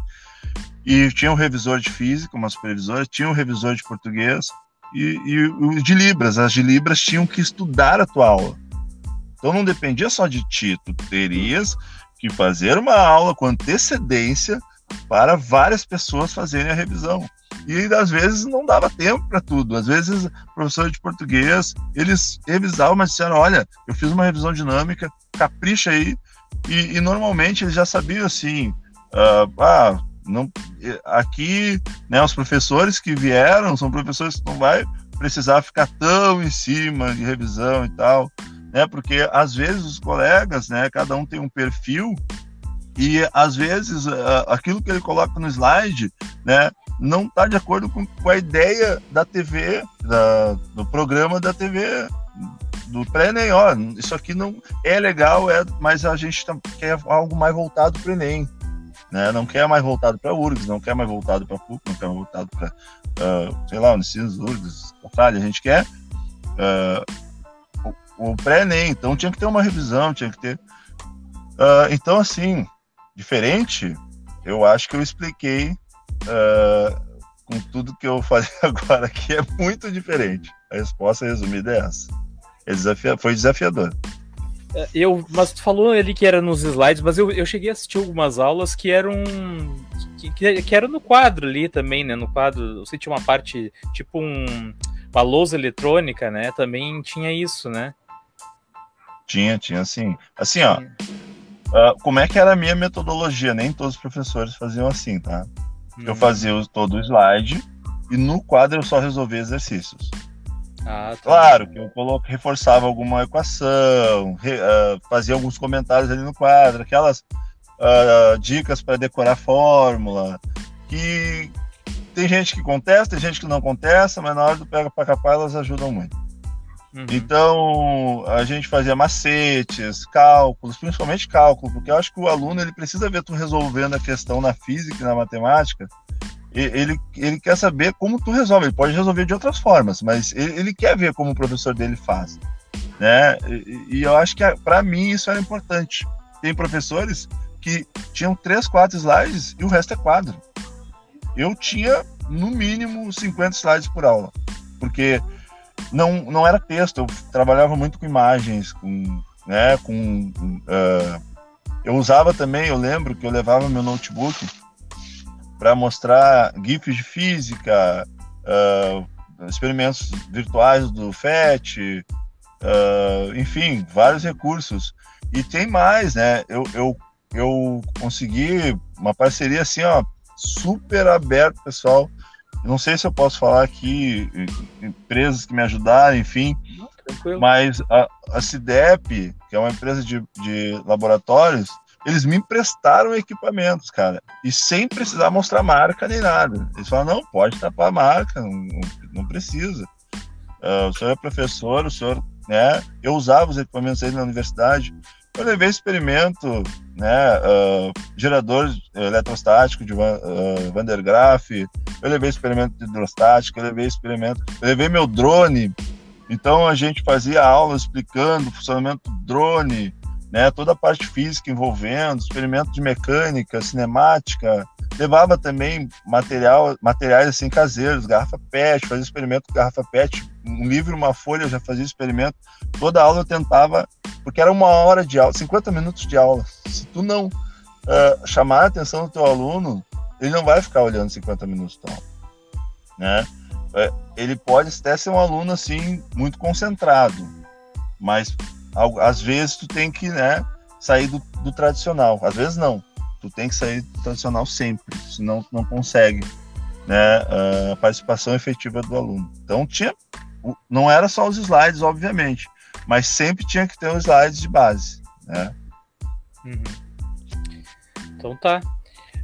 [0.86, 4.47] e tinha um revisor de física, uma supervisora, tinha um revisor de português
[4.93, 6.38] e, e o de Libras.
[6.38, 8.56] As de Libras tinham que estudar a tua aula.
[9.38, 11.76] Então não dependia só de ti, tu terias
[12.19, 14.60] que fazer uma aula com antecedência
[15.08, 17.28] para várias pessoas fazerem a revisão.
[17.67, 19.76] E às vezes não dava tempo para tudo.
[19.76, 25.10] Às vezes, professor de português, eles revisavam, mas disseram: olha, eu fiz uma revisão dinâmica,
[25.34, 26.15] capricha aí.
[26.69, 28.69] E, e normalmente eles já sabiam assim:
[29.13, 30.51] uh, ah, não,
[31.05, 34.85] aqui, né, os professores que vieram são professores que não vai
[35.17, 38.31] precisar ficar tão em cima de revisão e tal
[38.77, 38.85] né?
[38.87, 40.89] Porque às vezes os colegas, né?
[40.89, 42.15] Cada um tem um perfil
[42.97, 44.05] e às vezes
[44.47, 46.11] aquilo que ele coloca no slide,
[46.45, 46.71] né?
[46.99, 52.07] Não está de acordo com, com, a ideia da TV, da, do programa da TV
[52.87, 57.35] do pré-ENEM, ó, isso aqui não é legal, é, mas a gente tá, quer algo
[57.35, 58.47] mais voltado para o Enem,
[59.12, 59.32] né?
[59.32, 62.17] Não quer mais voltado para URGS, não quer mais voltado para PUC, não quer mais
[62.17, 69.32] voltado para, uh, sei lá, Unicinos, URGS, a gente quer uh, o pré-ENEM, então tinha
[69.32, 70.60] que ter uma revisão, tinha que ter.
[71.54, 72.65] Uh, então, assim,
[73.15, 73.96] diferente,
[74.46, 75.76] eu acho que eu expliquei
[77.46, 80.52] com tudo que eu falei agora aqui, é muito diferente.
[80.72, 82.08] A resposta resumida é essa.
[82.65, 83.17] É.
[83.17, 83.96] Foi desafiador.
[84.77, 87.73] É, eu, mas tu falou ali que era nos slides, mas eu, eu cheguei a
[87.73, 89.23] assistir algumas aulas que eram
[90.19, 92.15] que, que, que era no quadro ali também, né?
[92.15, 94.71] No quadro, você tinha uma parte tipo um,
[95.11, 96.51] uma lousa eletrônica, né?
[96.51, 97.95] Também tinha isso, né?
[99.25, 100.15] Tinha, tinha sim.
[100.37, 100.79] Assim, ó.
[100.79, 103.55] Uh, como é que era a minha metodologia?
[103.55, 105.43] Nem todos os professores faziam assim, tá?
[105.97, 106.03] Hum.
[106.05, 107.63] Eu fazia todo o slide
[108.11, 110.11] e no quadro eu só resolvia exercícios.
[110.88, 111.21] Ah, tá.
[111.21, 116.82] Claro que eu coloco, reforçava alguma equação, re, uh, fazia alguns comentários ali no quadro,
[116.82, 120.39] aquelas uh, dicas para decorar fórmula,
[120.88, 121.52] que
[122.15, 125.06] tem gente que contesta, tem gente que não contesta, mas na hora do pega para
[125.06, 126.15] capar elas ajudam muito.
[126.95, 127.06] Uhum.
[127.12, 132.71] Então, a gente fazia macetes, cálculos, principalmente cálculo, porque eu acho que o aluno ele
[132.71, 135.86] precisa ver tu resolvendo a questão na física e na matemática.
[136.60, 138.65] Ele, ele quer saber como tu resolve.
[138.65, 141.96] Ele pode resolver de outras formas, mas ele, ele quer ver como o professor dele
[141.96, 142.39] faz.
[143.00, 143.38] Né?
[143.48, 146.06] E, e eu acho que para mim isso era importante.
[146.41, 147.30] Tem professores
[147.62, 150.36] que tinham três, quatro slides e o resto é quadro.
[151.36, 154.32] Eu tinha no mínimo 50 slides por aula,
[154.80, 155.22] porque
[155.91, 161.22] não, não era texto, eu trabalhava muito com imagens, com, né, com uh,
[161.86, 164.48] eu usava também, eu lembro que eu levava meu notebook
[165.58, 168.08] para mostrar GIFs de física,
[168.43, 172.06] uh, experimentos virtuais do FET,
[172.62, 174.93] uh, enfim, vários recursos.
[175.34, 176.43] E tem mais, né?
[176.48, 176.98] Eu, eu
[177.34, 180.04] eu consegui uma parceria assim, ó,
[180.36, 182.10] super aberta, pessoal.
[182.63, 184.30] não sei se eu posso falar aqui
[184.82, 186.56] empresas que me ajudaram, enfim.
[187.06, 187.39] Tranquilo.
[187.39, 191.70] Mas a, a CIDEP, que é uma empresa de, de laboratórios,
[192.08, 196.70] eles me emprestaram equipamentos, cara, e sem precisar mostrar marca nem nada.
[196.78, 198.65] Eles falaram, não, pode tapar a marca, não,
[199.12, 199.84] não precisa.
[200.63, 202.82] Uh, o senhor é professor, o senhor, né?
[203.04, 204.96] Eu usava os equipamentos aí na universidade.
[205.38, 206.63] Eu levei experimento,
[206.96, 207.39] né?
[207.39, 213.65] Uh, gerador eletrostático de Van, uh, Van der Graaf, eu levei experimento de hidrostática, eu
[213.65, 215.76] levei experimento, eu levei meu drone.
[216.30, 219.93] Então a gente fazia aula explicando o funcionamento do drone,
[220.31, 220.51] né?
[220.51, 228.05] Toda a parte física envolvendo, experimento de mecânica, cinemática, levava também material, materiais assim caseiros,
[228.05, 232.35] garrafa PET, fazia experimento com garrafa PET, um livro, uma folha, já fazia experimento.
[232.79, 233.87] Toda aula eu tentava,
[234.23, 236.45] porque era uma hora de aula, 50 minutos de aula.
[236.65, 239.83] Se tu não uh, chamar a atenção do teu aluno,
[240.19, 242.03] ele não vai ficar olhando 50 minutos de aula,
[242.97, 243.27] né?
[243.73, 247.27] É, ele pode até ser um aluno assim muito concentrado,
[247.99, 248.35] mas
[249.01, 250.43] às vezes tu tem que, né,
[250.79, 252.19] sair do, do tradicional.
[252.23, 252.83] Às vezes não
[253.19, 256.25] Tu tem que sair do tradicional sempre, senão tu não consegue
[256.85, 257.17] né,
[257.71, 259.31] a participação efetiva do aluno.
[259.43, 259.93] Então tinha,
[260.69, 262.47] não era só os slides, obviamente,
[262.87, 265.55] mas sempre tinha que ter os slides de base, né?
[266.45, 266.63] Uhum.
[268.15, 268.61] Então tá.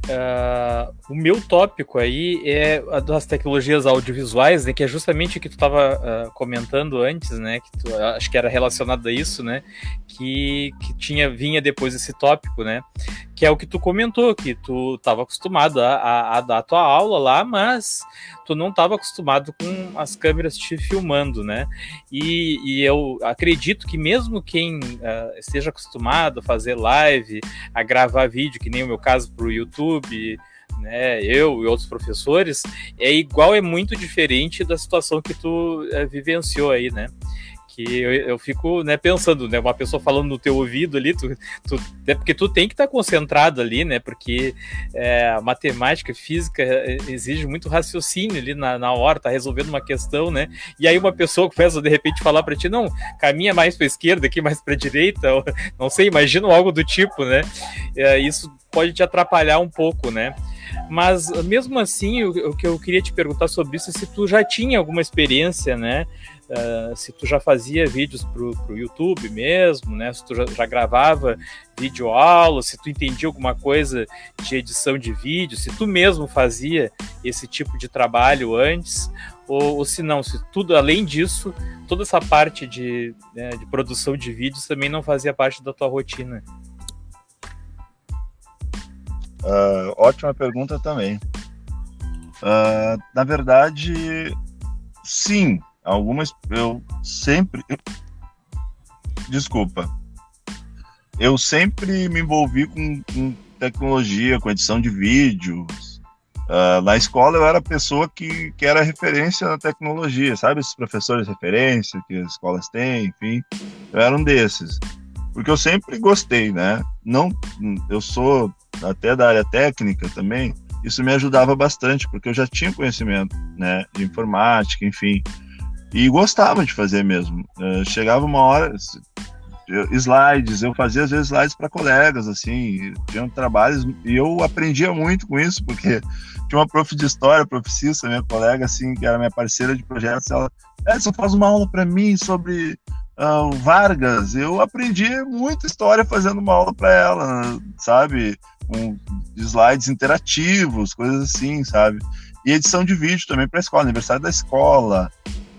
[0.04, 5.48] Uh, o meu tópico aí é das tecnologias audiovisuais, né, que é justamente o que
[5.48, 9.62] tu estava uh, comentando antes, né, que tu, acho que era relacionado a isso, né,
[10.06, 12.82] que, que tinha vinha depois esse tópico, né,
[13.34, 16.62] que é o que tu comentou, que tu estava acostumado a, a, a, dar a
[16.62, 18.00] tua aula lá, mas
[18.46, 21.66] tu não estava acostumado com as câmeras te filmando, né?
[22.12, 27.40] E, e eu acredito que mesmo quem uh, esteja acostumado a fazer live,
[27.74, 29.93] a gravar vídeo, que nem o meu caso para o YouTube,
[30.80, 32.62] né, eu e outros professores,
[32.98, 37.06] é igual, é muito diferente da situação que tu uh, vivenciou aí, né?
[37.74, 41.36] Que eu, eu, fico né, pensando, né, uma pessoa falando no teu ouvido ali, tu,
[41.66, 44.54] tu, é porque tu tem que estar tá concentrado ali, né, porque
[44.94, 50.30] é, matemática, física é, exige muito raciocínio ali na, na hora, tá resolvendo uma questão,
[50.30, 53.86] né, e aí uma pessoa começa de repente falar para ti, não, caminha mais para
[53.86, 55.44] esquerda, aqui mais para direita, ou,
[55.76, 57.42] não sei, imagina algo do tipo, né,
[57.96, 60.32] é, isso pode te atrapalhar um pouco, né,
[60.88, 64.28] mas mesmo assim, o, o que eu queria te perguntar sobre isso é se tu
[64.28, 66.06] já tinha alguma experiência, né,
[66.44, 70.12] Uh, se tu já fazia vídeos pro, pro YouTube mesmo, né?
[70.12, 71.38] Se tu já, já gravava
[71.78, 74.04] vídeo aula, se tu entendia alguma coisa
[74.42, 76.92] de edição de vídeo, se tu mesmo fazia
[77.24, 79.10] esse tipo de trabalho antes,
[79.48, 81.54] ou, ou se não, se tudo além disso,
[81.88, 85.88] toda essa parte de, né, de produção de vídeos também não fazia parte da tua
[85.88, 86.44] rotina.
[89.42, 91.16] Uh, ótima pergunta também.
[92.42, 94.34] Uh, na verdade,
[95.02, 97.62] sim, Algumas eu sempre.
[99.28, 99.88] Desculpa.
[101.18, 106.00] Eu sempre me envolvi com, com tecnologia, com edição de vídeos.
[106.48, 110.60] Uh, na escola eu era a pessoa que, que era referência na tecnologia, sabe?
[110.60, 113.42] Esses professores referência que as escolas têm, enfim.
[113.92, 114.78] Eu era um desses.
[115.32, 116.82] Porque eu sempre gostei, né?
[117.04, 117.30] Não,
[117.88, 120.54] eu sou até da área técnica também.
[120.84, 123.84] Isso me ajudava bastante, porque eu já tinha conhecimento, né?
[123.94, 125.22] De informática, enfim.
[125.94, 127.48] E gostava de fazer mesmo.
[127.56, 128.74] Uh, chegava uma hora,
[129.92, 135.26] slides, eu fazia às vezes slides para colegas, assim, tinham trabalhos, e eu aprendia muito
[135.26, 136.00] com isso, porque
[136.50, 137.70] tinha uma prof de história, prof.
[137.70, 140.50] Cissa, minha colega, assim, que era minha parceira de projetos, ela,
[140.92, 142.76] você faz uma aula para mim sobre
[143.16, 148.98] uh, Vargas, eu aprendi muita história fazendo uma aula para ela, sabe, com
[149.36, 151.98] slides interativos, coisas assim, sabe,
[152.44, 155.10] e edição de vídeo também para a escola, aniversário da escola,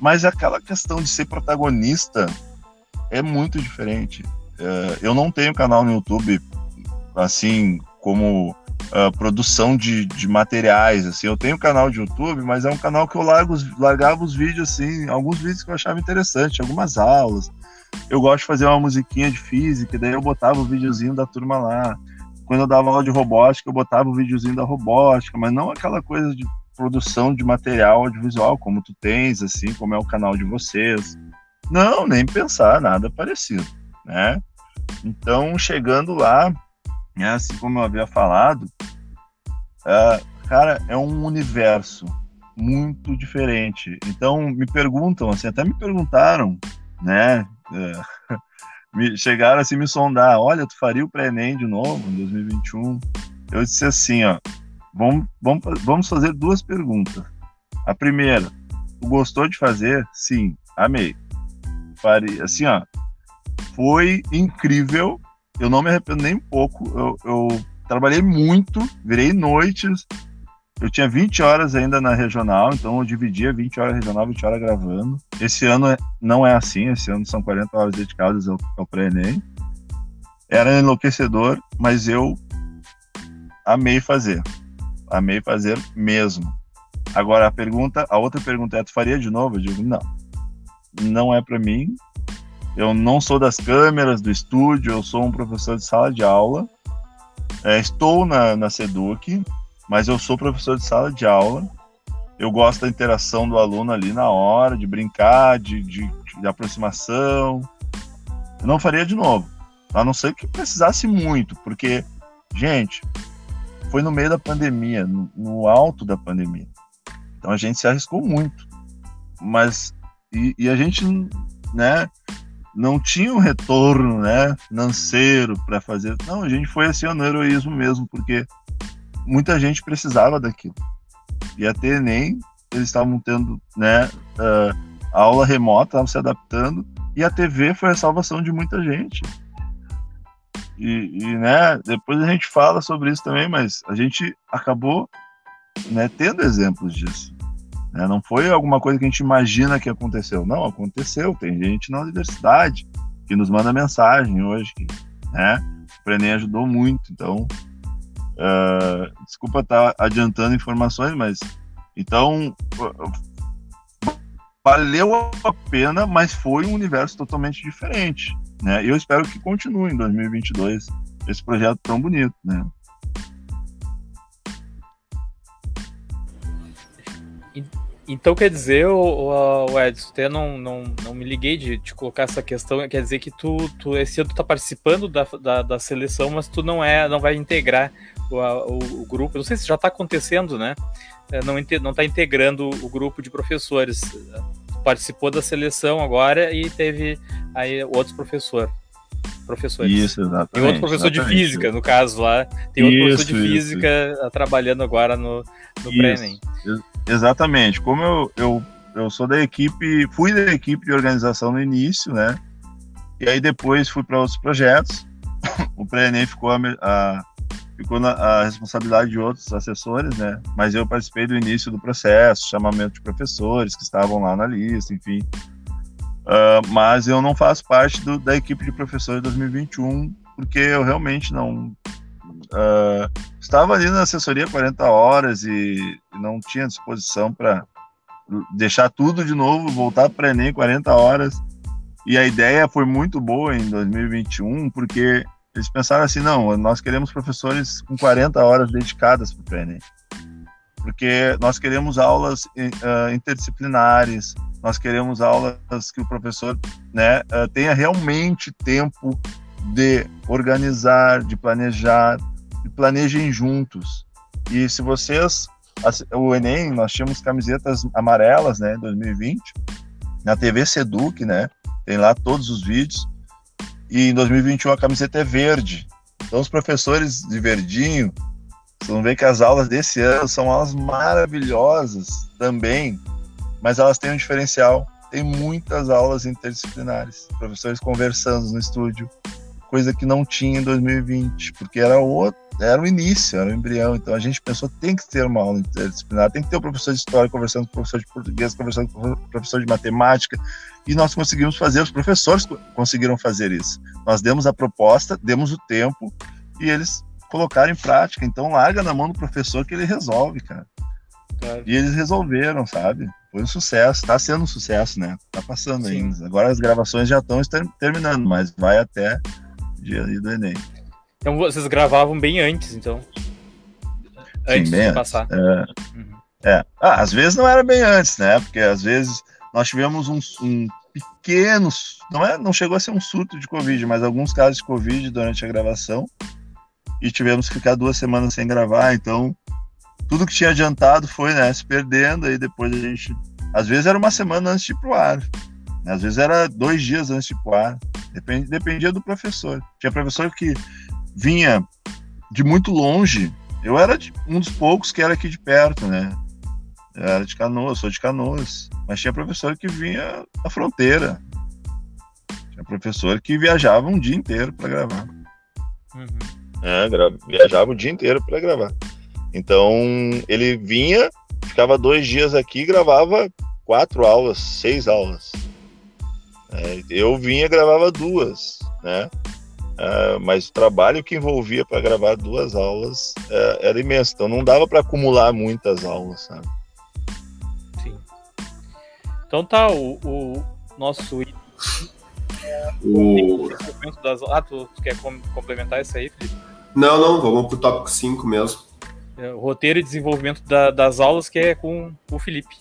[0.05, 2.27] mas aquela questão de ser protagonista
[3.09, 4.23] é muito diferente.
[4.59, 6.39] É, eu não tenho canal no YouTube
[7.15, 11.07] assim como uh, produção de, de, materiais.
[11.07, 14.35] Assim, eu tenho canal de YouTube, mas é um canal que eu largo, largava os
[14.35, 17.51] vídeos assim, alguns vídeos que eu achava interessante, algumas aulas.
[18.07, 21.57] Eu gosto de fazer uma musiquinha de física, daí eu botava o videozinho da turma
[21.57, 21.97] lá.
[22.45, 25.99] Quando eu dava aula de robótica, eu botava o videozinho da robótica, mas não aquela
[25.99, 30.43] coisa de produção de material audiovisual, como tu tens, assim, como é o canal de
[30.43, 31.17] vocês.
[31.71, 33.65] Não, nem pensar, nada parecido,
[34.05, 34.41] né?
[35.03, 36.53] Então, chegando lá,
[37.15, 38.65] né, assim como eu havia falado,
[39.81, 42.05] uh, cara, é um universo
[42.55, 43.97] muito diferente.
[44.05, 46.57] Então, me perguntam, assim, até me perguntaram,
[47.01, 48.35] né, uh,
[48.95, 52.99] me, chegaram assim me sondar, olha, tu faria o pré-ENEM de novo em 2021?
[53.51, 54.39] Eu disse assim, ó,
[54.95, 57.23] vamos, vamos, vamos fazer duas perguntas.
[57.85, 58.49] A primeira,
[59.01, 60.07] tu gostou de fazer?
[60.13, 61.15] Sim, amei.
[62.01, 62.81] Faria, assim, ó,
[63.75, 65.19] foi incrível,
[65.59, 70.05] eu não me arrependo nem um pouco, eu, eu trabalhei muito, virei noites,
[70.81, 74.59] eu tinha 20 horas ainda na regional, então eu dividia 20 horas regional, 20 horas
[74.59, 75.17] gravando.
[75.39, 79.41] Esse ano é, não é assim, esse ano são 40 horas dedicadas ao, ao pré-ENEM.
[80.49, 82.37] Era enlouquecedor, mas eu
[83.65, 84.41] amei fazer.
[85.09, 86.53] Amei fazer mesmo.
[87.13, 89.55] Agora a pergunta, a outra pergunta é: tu faria de novo?
[89.55, 89.99] Eu digo, não.
[91.01, 91.95] Não é para mim.
[92.75, 96.67] Eu não sou das câmeras, do estúdio, eu sou um professor de sala de aula.
[97.63, 99.43] É, estou na, na SEDUC,
[99.89, 101.67] mas eu sou professor de sala de aula.
[102.37, 107.61] Eu gosto da interação do aluno ali na hora, de brincar, de, de, de aproximação.
[108.59, 109.47] Eu não faria de novo,
[109.93, 112.03] a não ser que precisasse muito, porque,
[112.55, 113.01] gente,
[113.91, 116.67] foi no meio da pandemia, no, no alto da pandemia.
[117.37, 118.67] Então a gente se arriscou muito.
[119.41, 119.93] Mas,
[120.33, 121.05] e, e a gente,
[121.73, 122.07] né,
[122.75, 126.15] não tinha um retorno, né, financeiro para fazer.
[126.27, 128.45] Não, a gente foi assim no heroísmo mesmo, porque
[129.25, 130.75] muita gente precisava daquilo.
[131.57, 132.39] E até Enem,
[132.73, 134.75] eles estavam tendo né, uh,
[135.13, 139.21] aula remota, estavam se adaptando, e a TV foi a salvação de muita gente.
[140.77, 145.09] E, e, né, depois a gente fala sobre isso também, mas a gente acabou
[145.91, 147.33] né, tendo exemplos disso.
[147.93, 148.07] Né?
[148.07, 150.45] Não foi alguma coisa que a gente imagina que aconteceu.
[150.45, 151.33] Não, aconteceu.
[151.35, 152.87] Tem gente na universidade
[153.25, 154.85] que nos manda mensagem hoje que
[155.31, 155.63] né,
[156.05, 157.11] o Enem ajudou muito.
[157.11, 157.47] Então,
[158.35, 161.39] Uh, desculpa estar adiantando informações, mas
[161.95, 162.53] então
[164.65, 168.83] valeu a pena, mas foi um universo totalmente diferente, né?
[168.83, 170.87] Eu espero que continue em 2022
[171.27, 172.65] esse projeto tão bonito, né?
[178.07, 182.23] Então quer dizer, o, o Edson, até não, não, não me liguei de te colocar
[182.23, 185.79] essa questão, quer dizer que tu, tu esse ano tu tá participando da, da, da
[185.79, 187.91] seleção, mas tu não é, não vai integrar
[188.31, 189.37] o, o, o grupo.
[189.37, 190.75] Não sei se já está acontecendo, né?
[191.31, 194.01] É, não está integrando o grupo de professores.
[194.83, 197.17] Participou da seleção agora e teve
[197.55, 198.69] aí outros professor,
[199.45, 199.91] professores.
[199.91, 200.49] Isso, exatamente.
[200.51, 201.35] Tem outro professor exatamente.
[201.35, 202.45] de física, no caso lá.
[202.73, 204.29] Tem outro isso, professor de física isso.
[204.31, 205.43] trabalhando agora no,
[205.83, 205.91] no.
[207.07, 207.81] Exatamente.
[207.81, 208.63] Como eu, eu,
[208.95, 212.37] eu sou da equipe, fui da equipe de organização no início, né?
[213.19, 215.07] E aí depois fui para outros projetos.
[215.77, 217.25] O pré ficou a, a,
[217.77, 220.41] ficou na a responsabilidade de outros assessores, né?
[220.55, 224.93] Mas eu participei do início do processo, chamamento de professores que estavam lá na lista,
[224.93, 225.19] enfim.
[226.25, 231.33] Uh, mas eu não faço parte do, da equipe de professores 2021 porque eu realmente
[231.33, 231.67] não
[232.51, 233.09] uh,
[233.39, 235.77] estava ali na assessoria 40 horas e,
[236.13, 237.65] e não tinha disposição para
[238.55, 241.41] deixar tudo de novo, voltar para Enem 40 horas.
[242.05, 245.23] E a ideia foi muito boa em 2021, porque
[245.55, 249.79] eles pensaram assim, não, nós queremos professores com 40 horas dedicadas para o PNE.
[250.75, 256.59] Porque nós queremos aulas uh, interdisciplinares, nós queremos aulas que o professor
[256.93, 259.17] né, uh, tenha realmente tempo
[259.73, 262.17] de organizar, de planejar,
[262.65, 264.05] e planejem juntos.
[264.51, 265.47] E se vocês,
[266.13, 269.41] o Enem, nós tínhamos camisetas amarelas, né, 2020,
[270.23, 271.49] na TV Seduc, né,
[271.85, 273.07] tem lá todos os vídeos,
[273.89, 275.87] e em 2021 a camiseta é verde.
[276.23, 278.13] Então os professores de verdinho,
[278.79, 282.99] vocês vão ver que as aulas desse ano são aulas maravilhosas também,
[283.61, 284.87] mas elas têm um diferencial.
[285.11, 289.09] Tem muitas aulas interdisciplinares, professores conversando no estúdio,
[289.69, 293.95] coisa que não tinha em 2020, porque era o, era o início, era o embrião.
[293.95, 296.61] Então a gente pensou tem que ter uma aula interdisciplinar, tem que ter o um
[296.61, 300.37] professor de história conversando com o professor de português, conversando com o professor de matemática,
[300.87, 303.81] e nós conseguimos fazer, os professores conseguiram fazer isso.
[304.05, 306.13] Nós demos a proposta, demos o tempo,
[306.59, 308.25] e eles colocaram em prática.
[308.25, 310.65] Então larga na mão do professor que ele resolve, cara.
[311.39, 311.63] Claro.
[311.65, 313.09] E eles resolveram, sabe?
[313.31, 315.17] Foi um sucesso, está sendo um sucesso, né?
[315.31, 316.03] Tá passando Sim.
[316.03, 316.25] ainda.
[316.25, 317.41] Agora as gravações já estão
[317.79, 319.19] terminando, mas vai até
[319.85, 320.55] dia do Enem.
[321.17, 322.99] Então vocês gravavam bem antes, então?
[324.47, 325.27] Antes Sim, de passar.
[325.31, 325.65] É,
[325.95, 326.11] uhum.
[326.43, 326.65] é.
[326.81, 328.39] Ah, às vezes não era bem antes, né?
[328.39, 329.23] Porque às vezes
[329.53, 331.69] nós tivemos um, um pequeno,
[332.11, 335.09] não, é, não chegou a ser um surto de Covid, mas alguns casos de Covid
[335.09, 336.05] durante a gravação
[337.01, 339.35] e tivemos que ficar duas semanas sem gravar, então
[340.07, 343.15] tudo que tinha adiantado foi né, se perdendo, aí depois a gente.
[343.53, 345.21] Às vezes era uma semana antes de ir pro ar?
[345.85, 347.77] Às vezes era dois dias antes de ir pro ar.
[348.13, 349.61] Depend, dependia do professor.
[349.79, 350.53] Tinha professor que
[351.15, 351.63] vinha
[352.31, 353.31] de muito longe.
[353.63, 356.15] Eu era de, um dos poucos que era aqui de perto, né?
[356.95, 358.69] Eu era de Canoas, sou de Canoas.
[358.87, 361.21] Mas tinha professor que vinha da fronteira.
[362.51, 365.07] Tinha professor que viajava um dia inteiro para gravar.
[365.93, 366.35] Uhum.
[366.63, 366.89] É,
[367.27, 368.71] viajava o dia inteiro para gravar.
[369.33, 369.71] Então
[370.27, 371.09] ele vinha,
[371.43, 373.29] ficava dois dias aqui e gravava
[373.65, 375.31] quatro aulas, seis aulas.
[376.57, 379.09] É, eu vinha e gravava duas, né?
[379.77, 384.13] É, mas o trabalho que envolvia para gravar duas aulas é, era imenso.
[384.15, 386.47] Então não dava para acumular muitas aulas, sabe?
[387.83, 387.97] Sim.
[389.27, 390.43] Então tá, o, o
[390.77, 391.21] nosso.
[392.83, 393.49] O...
[394.01, 394.21] Das...
[394.23, 394.95] Ah, tu, tu quer
[395.33, 396.35] complementar isso aí, Felipe?
[396.75, 398.61] Não, não, vamos pro tópico 5 mesmo.
[399.17, 402.57] É, o roteiro e desenvolvimento da, das aulas que é com o Felipe.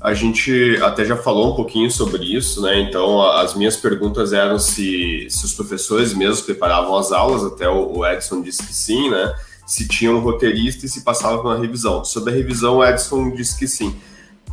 [0.00, 2.80] A gente até já falou um pouquinho sobre isso, né?
[2.80, 8.06] Então, as minhas perguntas eram se, se os professores mesmos preparavam as aulas, até o
[8.06, 9.34] Edson disse que sim, né?
[9.66, 12.04] Se tinha um roteirista e se passava uma revisão.
[12.04, 13.94] Sobre a revisão, o Edson disse que sim.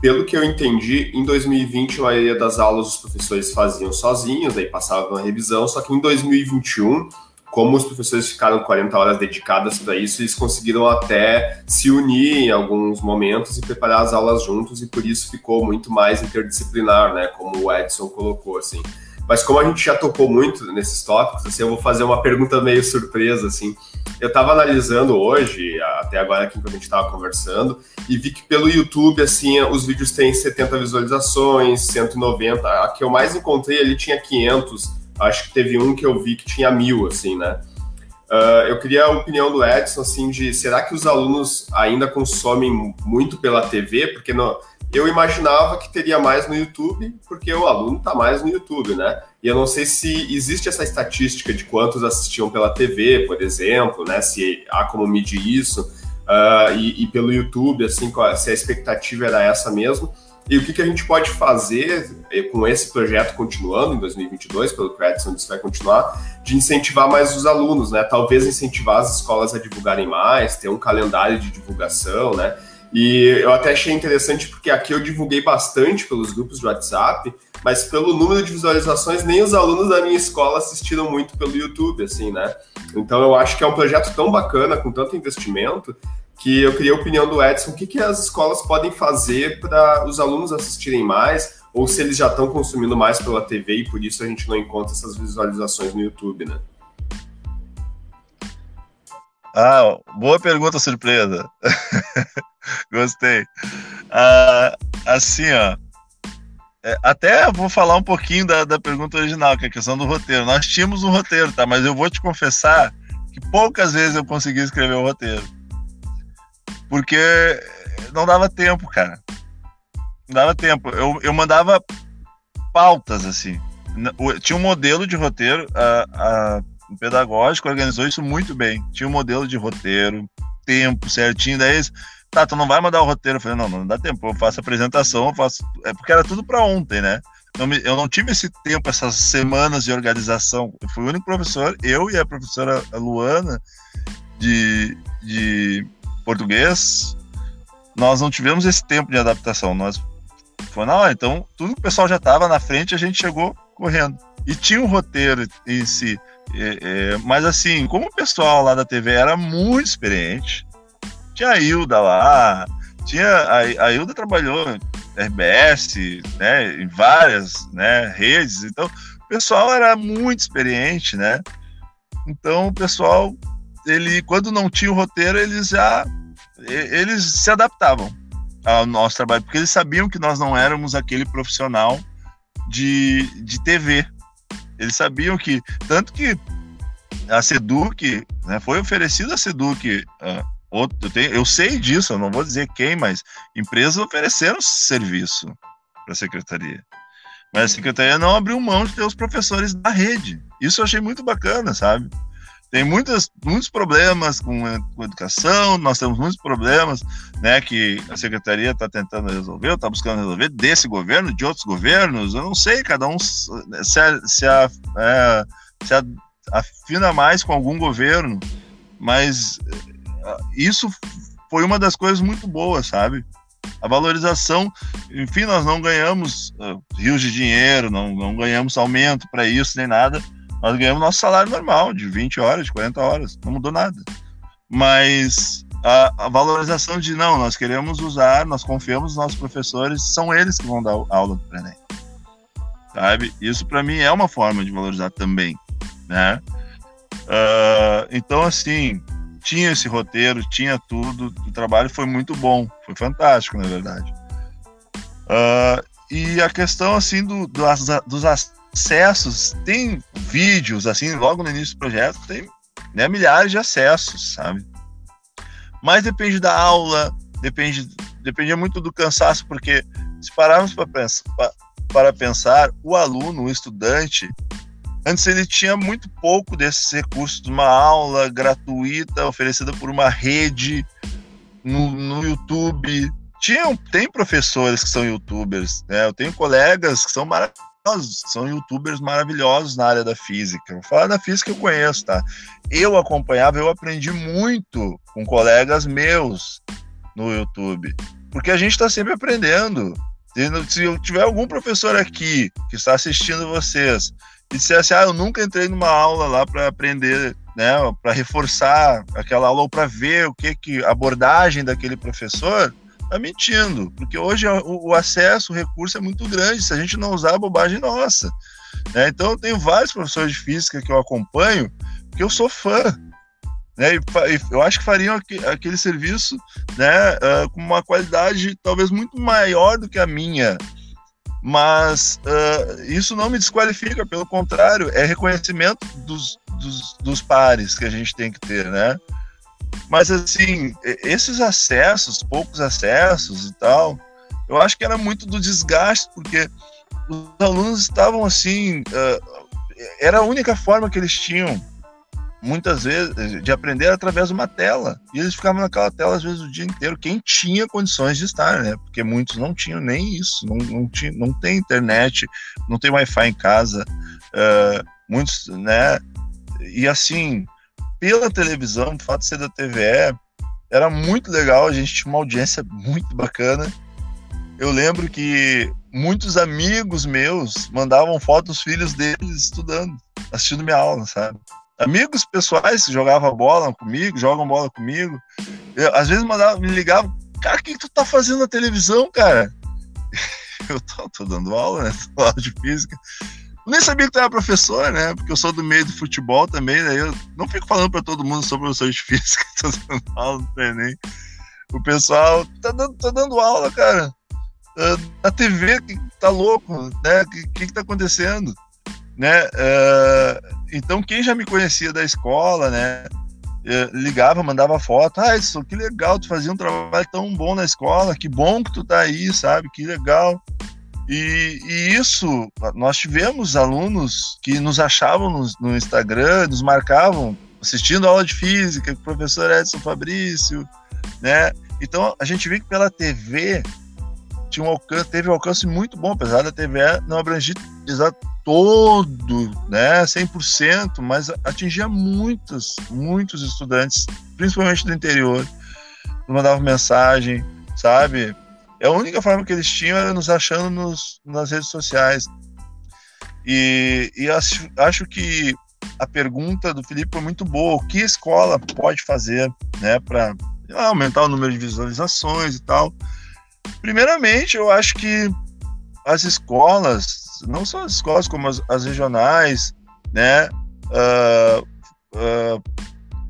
[0.02, 4.66] Pelo que eu entendi, em 2020 a maioria das aulas os professores faziam sozinhos, daí
[4.66, 7.08] passavam uma revisão, só que em 2021
[7.56, 12.52] como os professores ficaram 40 horas dedicadas para isso, eles conseguiram até se unir em
[12.52, 17.28] alguns momentos e preparar as aulas juntos, e por isso ficou muito mais interdisciplinar, né?
[17.28, 18.84] Como o Edson colocou, assim.
[19.26, 22.60] Mas como a gente já tocou muito nesses tópicos, assim, eu vou fazer uma pergunta
[22.60, 23.74] meio surpresa, assim.
[24.20, 27.80] Eu estava analisando hoje, até agora aqui quando a gente estava conversando,
[28.10, 32.68] e vi que pelo YouTube, assim, os vídeos têm 70 visualizações, 190.
[32.68, 36.36] A que eu mais encontrei ali tinha 500 Acho que teve um que eu vi
[36.36, 37.62] que tinha mil, assim, né?
[38.30, 42.94] Uh, eu queria a opinião do Edson, assim, de será que os alunos ainda consomem
[43.06, 44.08] muito pela TV?
[44.08, 44.60] Porque no,
[44.94, 49.22] eu imaginava que teria mais no YouTube, porque o aluno está mais no YouTube, né?
[49.44, 54.04] E eu não sei se existe essa estatística de quantos assistiam pela TV, por exemplo,
[54.04, 54.22] né?
[54.22, 55.82] Se há como medir isso,
[56.26, 60.14] uh, e, e, pelo YouTube, assim, se a expectativa era essa mesmo.
[60.50, 64.74] E o que, que a gente pode fazer eh, com esse projeto continuando em 2022,
[64.74, 68.04] pelo que o Edson disse vai continuar, de incentivar mais os alunos, né?
[68.04, 72.56] Talvez incentivar as escolas a divulgarem mais, ter um calendário de divulgação, né?
[72.94, 77.34] E eu até achei interessante porque aqui eu divulguei bastante pelos grupos de WhatsApp,
[77.64, 82.04] mas pelo número de visualizações, nem os alunos da minha escola assistiram muito pelo YouTube,
[82.04, 82.56] assim, né?
[82.96, 85.96] Então eu acho que é um projeto tão bacana, com tanto investimento,
[86.40, 90.06] que eu queria a opinião do Edson, o que, que as escolas podem fazer para
[90.06, 94.04] os alunos assistirem mais, ou se eles já estão consumindo mais pela TV e por
[94.04, 96.60] isso a gente não encontra essas visualizações no YouTube, né?
[99.56, 101.50] Ah, boa pergunta surpresa.
[102.92, 103.46] Gostei.
[104.12, 104.76] Ah,
[105.06, 105.78] assim, ó.
[106.84, 110.06] É, até vou falar um pouquinho da, da pergunta original, que é a questão do
[110.06, 110.46] roteiro.
[110.46, 111.66] Nós tínhamos um roteiro, tá?
[111.66, 112.94] Mas eu vou te confessar
[113.34, 115.44] que poucas vezes eu consegui escrever o roteiro
[116.90, 117.18] porque
[118.14, 119.20] não dava tempo, cara.
[120.28, 120.90] Não dava tempo.
[120.90, 121.84] Eu, eu mandava
[122.74, 123.60] pautas, assim.
[124.42, 128.84] Tinha um modelo de roteiro, a, a, o pedagógico organizou isso muito bem.
[128.92, 130.30] Tinha um modelo de roteiro,
[130.66, 131.58] tempo certinho.
[131.58, 131.82] Daí,
[132.30, 133.38] tá, tu não vai mandar o roteiro.
[133.38, 134.28] Eu falei, não, não dá tempo.
[134.28, 135.64] Eu faço apresentação, eu faço.
[135.86, 137.22] É porque era tudo para ontem, né?
[137.84, 140.74] eu não tive esse tempo, essas semanas de organização.
[140.82, 143.62] Eu fui o único professor, eu e a professora Luana,
[144.38, 145.88] de, de
[146.26, 147.16] português,
[147.96, 149.74] nós não tivemos esse tempo de adaptação.
[149.74, 150.02] Nós
[150.72, 154.18] foi não, então tudo que o pessoal já estava na frente, a gente chegou correndo.
[154.46, 156.20] E tinha um roteiro em si.
[156.54, 160.66] É, é, mas assim, como o pessoal lá da TV era muito experiente,
[161.34, 162.66] tinha a Hilda lá,
[163.06, 164.66] tinha a, a Hilda trabalhou
[165.18, 165.96] RBS,
[166.38, 171.42] né, em várias né, redes, então o pessoal era muito experiente, né?
[172.28, 173.36] Então o pessoal
[173.86, 176.06] ele quando não tinha o roteiro, eles já
[176.68, 178.14] eles se adaptavam
[178.64, 182.00] ao nosso trabalho, porque eles sabiam que nós não éramos aquele profissional
[182.70, 184.06] de, de TV.
[184.80, 186.38] Eles sabiam que, tanto que
[187.30, 192.20] a Seduc, né, foi oferecida a Seduc, uh, outro, eu, tenho, eu sei disso, eu
[192.20, 193.24] não vou dizer quem, mas
[193.56, 195.48] empresas ofereceram serviço
[196.04, 196.84] para a secretaria.
[197.54, 200.44] Mas a secretaria não abriu mão de ter os professores da rede.
[200.62, 202.10] Isso eu achei muito bacana, sabe?
[202.76, 204.62] Tem muitas, muitos problemas com,
[204.94, 207.02] com educação, nós temos muitos problemas
[207.42, 212.34] né, que a secretaria está tentando resolver, está buscando resolver desse governo, de outros governos,
[212.34, 213.50] eu não sei, cada um se,
[213.82, 215.46] se, a, é,
[215.86, 215.94] se
[216.52, 218.42] afina mais com algum governo,
[219.00, 219.58] mas
[220.26, 220.92] é, isso
[221.50, 223.24] foi uma das coisas muito boas, sabe?
[223.82, 224.70] A valorização,
[225.12, 229.88] enfim, nós não ganhamos uh, rios de dinheiro, não, não ganhamos aumento para isso nem
[229.88, 230.22] nada.
[230.66, 234.02] Nós ganhamos nosso salário normal, de 20 horas, de 40 horas, não mudou nada.
[234.68, 240.34] Mas a, a, valorização de não, nós queremos usar, nós confiamos nos nossos professores, são
[240.34, 241.76] eles que vão dar aula do Enem.
[242.92, 243.32] Sabe?
[243.40, 245.56] Isso para mim é uma forma de valorizar também,
[246.10, 246.42] né?
[247.14, 249.00] Uh, então, assim,
[249.44, 254.12] tinha esse roteiro, tinha tudo, o trabalho foi muito bom, foi fantástico, na verdade.
[255.28, 257.62] Uh, e a questão, assim, do, do,
[258.08, 258.26] dos
[258.76, 262.48] acessos, tem vídeos, assim, logo no início do projeto, tem
[262.94, 264.66] né, milhares de acessos, sabe?
[265.82, 267.88] Mas depende da aula, depende,
[268.22, 269.84] depende muito do cansaço, porque
[270.22, 271.24] se pararmos para pensar,
[271.88, 274.30] para pensar, o aluno, o estudante,
[275.06, 280.86] antes ele tinha muito pouco desses recursos de uma aula gratuita oferecida por uma rede
[281.64, 283.10] no, no YouTube.
[283.40, 286.06] Tinha, tem professores que são youtubers, né?
[286.06, 287.75] Eu tenho colegas que são maravilhosos,
[288.26, 290.74] são youtubers maravilhosos na área da física.
[290.74, 292.24] Vou falar da física eu conheço, tá?
[292.72, 296.62] Eu acompanhava, eu aprendi muito com colegas meus
[297.16, 297.94] no YouTube.
[298.32, 299.94] Porque a gente está sempre aprendendo.
[300.68, 304.12] Se eu tiver algum professor aqui que está assistindo vocês
[304.52, 309.06] e disser assim, ah, eu nunca entrei numa aula lá para aprender, né, para reforçar
[309.16, 312.74] aquela aula ou para ver o que que abordagem daquele professor,
[313.10, 316.98] tá mentindo, porque hoje o, o, acesso, o recurso é muito grande, se a gente
[316.98, 318.30] não usar a bobagem nossa.
[318.94, 319.10] Né?
[319.10, 321.72] Então eu tenho vários professores de física que eu acompanho
[322.16, 322.96] que eu sou fã,
[323.78, 323.96] né?
[323.96, 324.00] E,
[324.52, 325.20] eu acho que fariam
[325.52, 326.38] aquele serviço
[326.78, 330.58] né, uh, com uma qualidade talvez muito maior do que a minha.
[331.44, 337.86] Mas uh, isso não me desqualifica, pelo contrário, é reconhecimento dos, dos, dos pares que
[337.86, 338.98] a gente tem que ter, né?
[339.90, 340.74] Mas assim,
[341.04, 344.00] esses acessos, poucos acessos e tal,
[344.48, 346.50] eu acho que era muito do desgaste, porque
[347.10, 349.46] os alunos estavam assim, uh,
[350.00, 351.62] era a única forma que eles tinham
[352.46, 355.02] muitas vezes, de aprender através de uma tela.
[355.14, 356.98] E eles ficavam naquela tela, às vezes, o dia inteiro.
[356.98, 358.76] Quem tinha condições de estar, né?
[358.78, 360.46] Porque muitos não tinham nem isso.
[360.46, 362.28] Não, não, tinha, não tem internet,
[362.70, 363.84] não tem Wi-Fi em casa.
[364.28, 365.98] Uh, muitos, né?
[366.62, 367.46] E assim,
[368.00, 370.18] pela televisão, o fato de ser da TVE,
[370.72, 371.68] era muito legal.
[371.68, 373.72] A gente tinha uma audiência muito bacana.
[374.58, 379.96] Eu lembro que muitos amigos meus mandavam fotos dos filhos deles estudando,
[380.32, 381.40] assistindo minha aula, sabe?
[381.78, 385.20] amigos pessoais que jogavam bola comigo, jogam bola comigo.
[385.76, 389.10] Eu, às vezes mandava, me ligavam, cara, o que, que tu tá fazendo na televisão,
[389.12, 389.52] cara?
[390.70, 391.94] Eu tô, tô dando aula, né?
[392.16, 392.98] Tô aula de física.
[393.66, 395.16] Eu nem sabia que tu era professor, né?
[395.16, 397.00] Porque eu sou do meio do futebol também, né?
[397.00, 400.64] Eu não fico falando para todo mundo sou professor de física, tô dando aula no
[400.64, 400.96] Enem.
[401.74, 404.14] O pessoal tá dando, tá dando aula, cara.
[404.78, 407.24] Uh, na TV, que tá louco, né?
[407.24, 408.54] O que, que, tá acontecendo?
[409.18, 409.46] Né?
[409.46, 413.06] Uh, então, quem já me conhecia da escola, né?
[413.94, 415.20] Ligava, mandava foto.
[415.20, 418.72] Ah, isso, que legal, tu fazia um trabalho tão bom na escola, que bom que
[418.72, 419.68] tu tá aí, sabe?
[419.74, 420.40] Que legal.
[421.08, 428.08] E, e isso, nós tivemos alunos que nos achavam no, no Instagram, nos marcavam assistindo
[428.08, 430.68] aula de física, com o professor Edson Fabrício,
[431.22, 431.52] né?
[431.82, 433.62] Então, a gente vê que pela TV
[434.50, 437.56] tinha um alcance, teve um alcance muito bom, apesar da TV não abranger
[438.44, 444.06] todo, né, 100%, mas atingia muitos, muitos estudantes,
[444.38, 445.46] principalmente do interior,
[446.28, 447.44] mandavam mensagem,
[447.76, 448.36] sabe?
[448.82, 452.26] É a única forma que eles tinham era nos achando nos, nas redes sociais.
[453.46, 455.54] E, e acho, acho que
[456.00, 457.76] a pergunta do Felipe foi muito boa.
[457.76, 459.50] O que a escola pode fazer
[459.80, 460.34] né, para
[460.76, 462.94] aumentar o número de visualizações e tal?
[463.82, 465.30] Primeiramente, eu acho que
[466.06, 469.74] as escolas não só as escolas, como as, as regionais,
[470.14, 470.48] né?
[470.88, 471.62] Uh,
[472.16, 472.64] uh,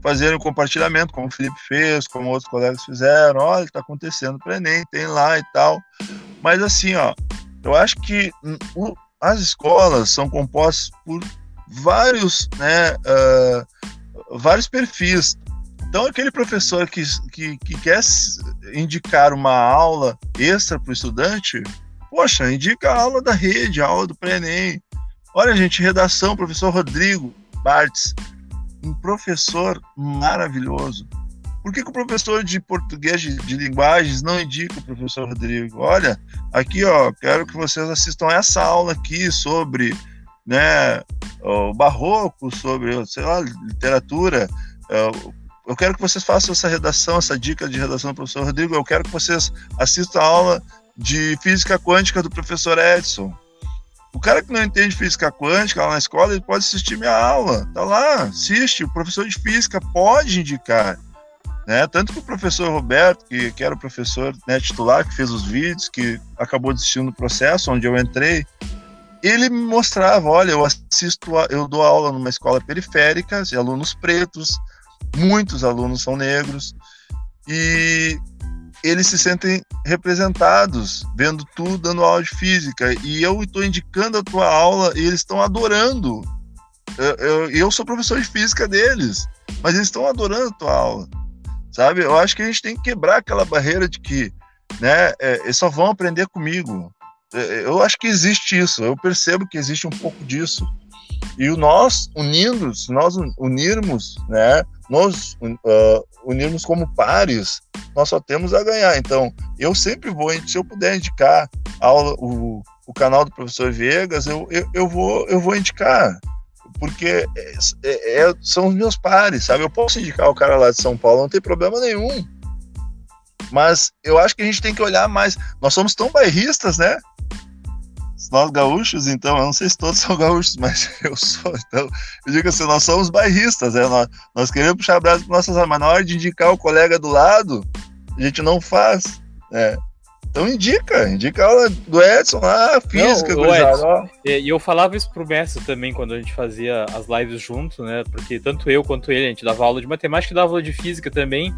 [0.06, 3.40] fazerem o compartilhamento, como o Felipe fez, como outros colegas fizeram.
[3.40, 5.82] Olha, está acontecendo para Enem, tem lá e tal.
[6.44, 7.16] Mas assim, ó,
[7.64, 8.32] eu acho que
[8.76, 11.24] o, as escolas são compostas por
[11.82, 15.36] vários, né, uh, vários perfis.
[15.90, 17.02] Então, aquele professor que,
[17.32, 18.00] que, que quer
[18.76, 21.64] indicar uma aula extra para o estudante,
[22.12, 24.82] Poxa, indica a aula da rede, a aula do pré-ENEM.
[25.34, 28.14] Olha, gente, redação, professor Rodrigo Bartz,
[28.86, 31.08] um professor maravilhoso.
[31.64, 35.80] Por que, que o professor de português de, de, linguagens não indica o professor Rodrigo?
[35.80, 36.20] Olha,
[36.54, 39.98] aqui, ó, quero que vocês assistam essa aula aqui sobre
[40.46, 41.02] né,
[41.42, 44.48] o barroco, sobre, sei lá, literatura.
[44.92, 45.12] É,
[45.68, 48.76] eu quero que vocês façam essa redação, essa dica de redação do professor Rodrigo.
[48.76, 50.64] Eu quero que vocês assistam a aula
[50.96, 53.36] de física quântica do professor Edson.
[54.16, 57.70] O cara que não entende física quântica lá na escola, ele pode assistir minha aula.
[57.74, 58.86] Tá lá, assiste.
[58.86, 60.98] O professor de física pode indicar.
[61.68, 61.86] Né?
[61.88, 65.44] Tanto que o professor Roberto, que, que era o professor né, titular, que fez os
[65.44, 68.46] vídeos, que acabou desistindo do processo, onde eu entrei,
[69.22, 74.58] ele me mostrava, olha, eu assisto, eu dou aula numa escola periférica, de alunos pretos,
[75.18, 76.74] muitos alunos são negros,
[77.50, 78.18] e
[78.88, 84.24] eles se sentem representados, vendo tudo, dando aula de física, e eu estou indicando a
[84.24, 86.22] tua aula e eles estão adorando.
[86.98, 89.28] Eu, eu, eu, sou professor de física deles,
[89.62, 91.08] mas eles estão adorando a tua aula,
[91.72, 92.04] sabe?
[92.04, 94.32] Eu acho que a gente tem que quebrar aquela barreira de que,
[94.80, 96.94] né, é, eles só vão aprender comigo.
[97.34, 100.66] É, eu acho que existe isso, eu percebo que existe um pouco disso.
[101.38, 107.62] E nós, unidos, nós unirmos, né, nós uh, unirmos como pares,
[107.96, 108.98] nós só temos a ganhar.
[108.98, 114.28] Então, eu sempre vou, se eu puder indicar aula, o, o canal do professor Viegas,
[114.28, 116.20] eu, eu, eu, vou, eu vou indicar,
[116.80, 119.64] porque é, é, é, são os meus pares, sabe?
[119.64, 122.26] Eu posso indicar o cara lá de São Paulo, não tem problema nenhum.
[123.52, 125.38] Mas eu acho que a gente tem que olhar mais.
[125.62, 126.98] Nós somos tão bairristas, né?
[128.32, 131.88] Nós gaúchos, então, eu não sei se todos são gaúchos, mas eu sou, então,
[132.26, 133.88] eu digo assim, nós somos bairristas, né?
[133.88, 136.98] nós, nós queremos puxar a brasa para nossas mas na hora de indicar o colega
[136.98, 137.66] do lado,
[138.18, 139.76] a gente não faz, né?
[140.36, 145.10] Então indica, indica a aula do Edson lá, física, não, Edson, E eu falava isso
[145.10, 148.04] pro mestre também quando a gente fazia as lives junto, né?
[148.12, 150.74] Porque tanto eu quanto ele, a gente dava aula de matemática e dava aula de
[150.74, 151.56] física também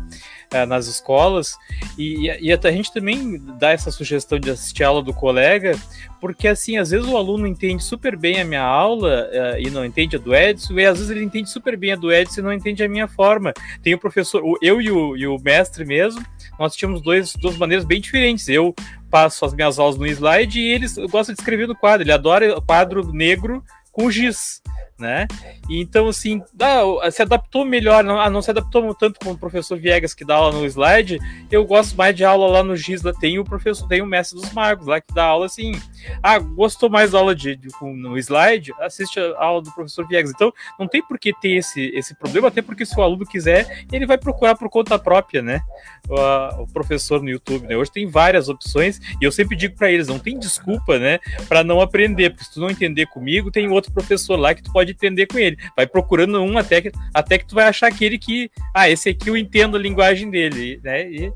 [0.52, 1.56] é, nas escolas.
[1.98, 5.78] E, e a gente também dá essa sugestão de assistir a aula do colega,
[6.20, 9.86] porque assim, às vezes o aluno entende super bem a minha aula é, e não
[9.86, 12.43] entende a do Edson, e às vezes ele entende super bem a do Edson e
[12.43, 13.54] não entende a minha forma.
[13.82, 16.24] Tem o professor, eu e o, e o mestre mesmo
[16.58, 18.48] nós tínhamos dois, duas maneiras bem diferentes.
[18.50, 18.74] Eu
[19.10, 22.04] passo as minhas aulas no slide e eles gostam de escrever no quadro.
[22.04, 24.62] Ele adora quadro negro com giz
[25.00, 25.28] né?
[25.70, 29.38] E então, assim, ah, se adaptou melhor, não, ah, não se adaptou tanto como o
[29.38, 31.20] professor Viegas que dá aula no slide.
[31.52, 34.39] Eu gosto mais de aula lá no GIS, lá tem o professor, tem o mestre
[34.39, 35.74] dos magos lá que dá aula assim.
[36.22, 38.74] Ah, gostou mais da aula de, de, no slide?
[38.80, 40.32] Assiste a aula do professor Viegas.
[40.32, 43.86] Então, não tem por que ter esse, esse problema, até porque se o aluno quiser,
[43.91, 45.62] ele vai procurar por conta própria, né?
[46.10, 47.76] O, o professor no YouTube, né?
[47.76, 51.64] Hoje tem várias opções e eu sempre digo para eles, não tem desculpa, né, para
[51.64, 54.86] não aprender, porque se tu não entender comigo, tem outro professor lá que tu pode
[54.88, 55.57] pode entender com ele.
[55.75, 59.29] Vai procurando um até que, até que tu vai achar aquele que, ah, esse aqui
[59.29, 61.09] eu entendo a linguagem dele, né?
[61.09, 61.31] E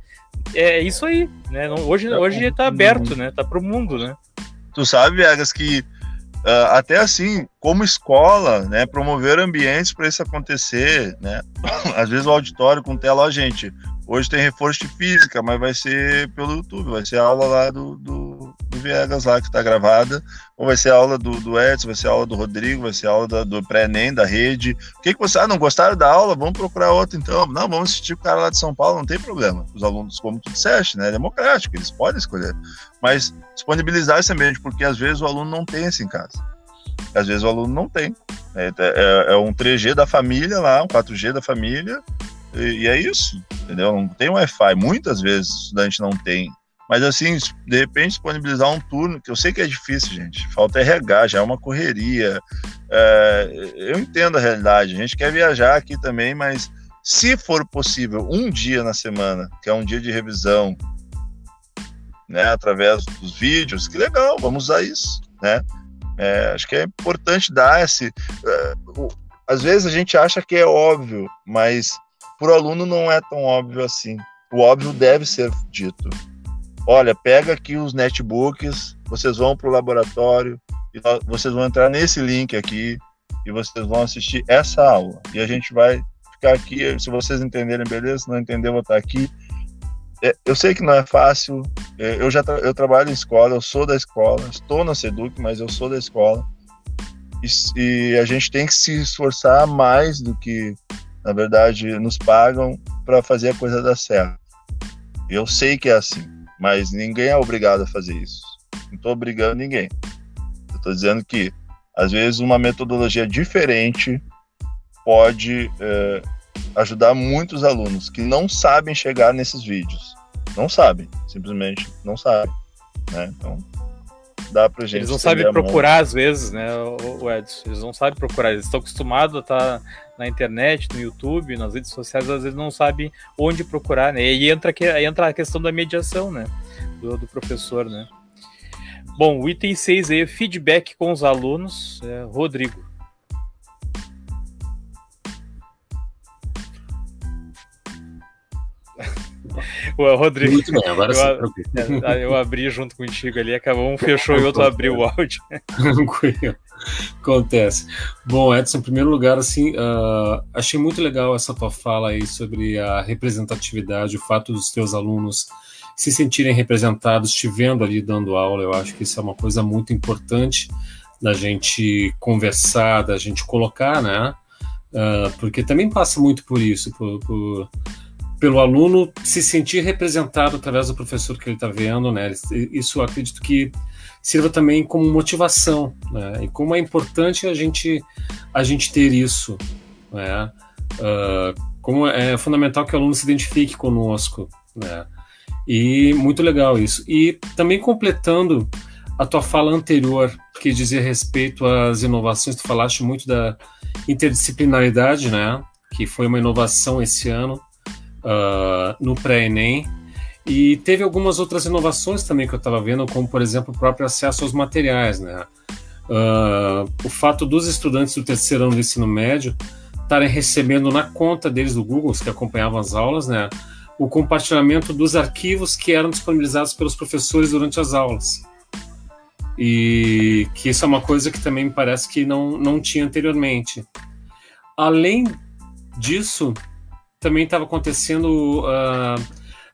[0.56, 1.70] é isso aí, né?
[1.70, 3.32] Hoje, tá hoje tá aberto, né?
[3.32, 4.16] Tá pro mundo, né?
[4.74, 11.16] Tu sabe, Vegas, que uh, até assim, como escola, né, promover ambientes para isso acontecer,
[11.20, 11.42] né?
[11.96, 13.72] Às vezes o auditório com tela, ó, gente,
[14.12, 17.96] hoje tem reforço de física, mas vai ser pelo YouTube, vai ser aula lá do,
[17.96, 20.22] do, do Viegas lá que está gravada,
[20.58, 23.26] ou vai ser aula do, do Edson, vai ser aula do Rodrigo, vai ser aula
[23.26, 24.76] da, do pré-ENEM, da rede.
[24.98, 25.40] O que, que você.
[25.40, 26.36] Ah, não gostaram da aula?
[26.36, 27.48] Vamos procurar outro então.
[27.48, 29.66] Não, vamos assistir o cara lá de São Paulo, não tem problema.
[29.74, 31.08] Os alunos, como tu disseste, né?
[31.08, 32.54] É democrático, eles podem escolher.
[33.02, 36.38] Mas disponibilizar esse ambiente, porque às vezes o aluno não tem isso em casa.
[37.16, 38.14] Às vezes o aluno não tem.
[38.56, 42.02] É, é, é um 3G da família lá, um 4G da família,
[42.54, 43.94] e, e é isso, entendeu?
[43.94, 44.76] Não tem Wi-Fi.
[44.76, 46.50] Muitas vezes o estudante não tem
[46.92, 50.46] mas assim, de repente disponibilizar um turno, que eu sei que é difícil, gente.
[50.50, 52.38] Falta RH, já é uma correria.
[52.90, 54.94] É, eu entendo a realidade.
[54.94, 56.70] A gente quer viajar aqui também, mas
[57.02, 60.76] se for possível, um dia na semana, que é um dia de revisão,
[62.28, 65.62] né, através dos vídeos, que legal, vamos usar isso, né?
[66.18, 68.08] É, acho que é importante dar esse.
[68.08, 69.08] Uh,
[69.48, 71.98] às vezes a gente acha que é óbvio, mas
[72.42, 74.18] para o aluno não é tão óbvio assim.
[74.52, 76.10] O óbvio deve ser dito
[76.88, 80.60] olha, pega aqui os netbooks, vocês vão para o laboratório,
[80.94, 82.98] e vocês vão entrar nesse link aqui
[83.46, 85.22] e vocês vão assistir essa aula.
[85.34, 86.02] E a gente vai
[86.34, 89.30] ficar aqui, se vocês entenderem, beleza, se não entender, vou estar aqui.
[90.24, 91.64] É, eu sei que não é fácil,
[91.98, 95.40] é, eu já tra eu trabalho em escola, eu sou da escola, estou na Seduc,
[95.42, 96.46] mas eu sou da escola.
[97.42, 100.76] E, e a gente tem que se esforçar mais do que,
[101.24, 104.40] na verdade, nos pagam para fazer a coisa dar certo.
[105.30, 106.30] Eu sei que é assim.
[106.62, 108.44] Mas ninguém é obrigado a fazer isso.
[108.90, 109.90] Não estou obrigando ninguém.
[110.76, 111.52] Estou dizendo que,
[111.98, 114.22] às vezes, uma metodologia diferente
[115.04, 116.22] pode é,
[116.76, 120.16] ajudar muitos alunos que não sabem chegar nesses vídeos.
[120.56, 122.54] Não sabem, simplesmente não sabem.
[123.12, 123.34] Né?
[123.36, 123.58] Então,
[124.52, 124.98] dá pra gente.
[124.98, 127.64] Eles não sabem procurar às vezes, né, o Edson?
[127.66, 129.82] Eles não sabem procurar, eles estão acostumados a estar tá
[130.22, 134.22] na internet, no YouTube, nas redes sociais, às vezes não sabem onde procurar, né?
[134.22, 136.46] E entra, aí entra a questão da mediação, né?
[137.02, 138.08] Do, do professor, né?
[139.18, 142.00] Bom, o item 6 aí, feedback com os alunos.
[142.04, 142.91] É, Rodrigo.
[149.98, 150.54] O Rodrigo.
[150.54, 152.02] Muito bem, agora eu, sim.
[152.04, 155.42] É, eu abri junto contigo ali, acabou um fechou e outro abriu o áudio.
[157.22, 157.88] Acontece.
[158.26, 162.80] Bom, Edson, em primeiro lugar, assim, uh, achei muito legal essa tua fala aí sobre
[162.80, 165.48] a representatividade, o fato dos teus alunos
[165.96, 168.64] se sentirem representados, te vendo ali dando aula.
[168.64, 170.68] Eu acho que isso é uma coisa muito importante
[171.22, 174.34] da gente conversar, da gente colocar, né?
[174.92, 177.70] Uh, porque também passa muito por isso, por, por
[178.42, 182.34] pelo aluno se sentir representado através do professor que ele está vendo, né?
[182.72, 183.72] Isso eu acredito que
[184.20, 186.46] sirva também como motivação, né?
[186.46, 188.02] E como é importante a gente
[188.52, 189.60] a gente ter isso,
[190.12, 190.52] né?
[190.96, 195.06] Uh, como é fundamental que o aluno se identifique conosco, né?
[195.68, 197.04] E muito legal isso.
[197.08, 198.68] E também completando
[199.20, 203.56] a tua fala anterior, que dizia respeito às inovações, tu falaste muito da
[204.08, 205.62] interdisciplinaridade, né?
[205.96, 207.62] Que foi uma inovação esse ano
[208.24, 209.86] uh, no pré-ENEM.
[210.46, 214.06] E teve algumas outras inovações também que eu estava vendo, como, por exemplo, o próprio
[214.06, 215.20] acesso aos materiais.
[215.20, 215.46] Né?
[216.10, 219.56] Uh, o fato dos estudantes do terceiro ano do ensino médio
[220.12, 223.50] estarem recebendo na conta deles do Google, que acompanhavam as aulas, né,
[223.98, 228.44] o compartilhamento dos arquivos que eram disponibilizados pelos professores durante as aulas.
[229.58, 233.86] E que isso é uma coisa que também me parece que não, não tinha anteriormente.
[234.78, 235.26] Além
[235.98, 236.54] disso,
[237.22, 239.24] também estava acontecendo uh,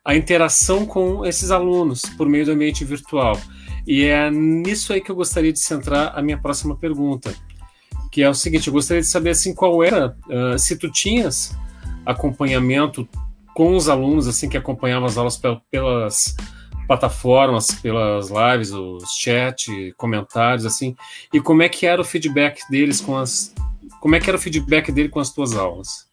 [0.04, 3.39] a interação com esses alunos por meio do ambiente virtual.
[3.88, 7.34] E é nisso aí que eu gostaria de centrar a minha próxima pergunta,
[8.12, 11.58] que é o seguinte: eu gostaria de saber assim qual era, uh, se tu tinhas
[12.06, 13.08] acompanhamento
[13.56, 15.41] com os alunos assim que acompanhavam as aulas
[15.72, 16.36] pelas
[16.86, 20.95] plataformas, pelas lives, os chat, comentários assim,
[21.34, 23.54] e como é que era o feedback deles com as
[24.02, 26.07] como é que era o feedback dele com as tuas aulas?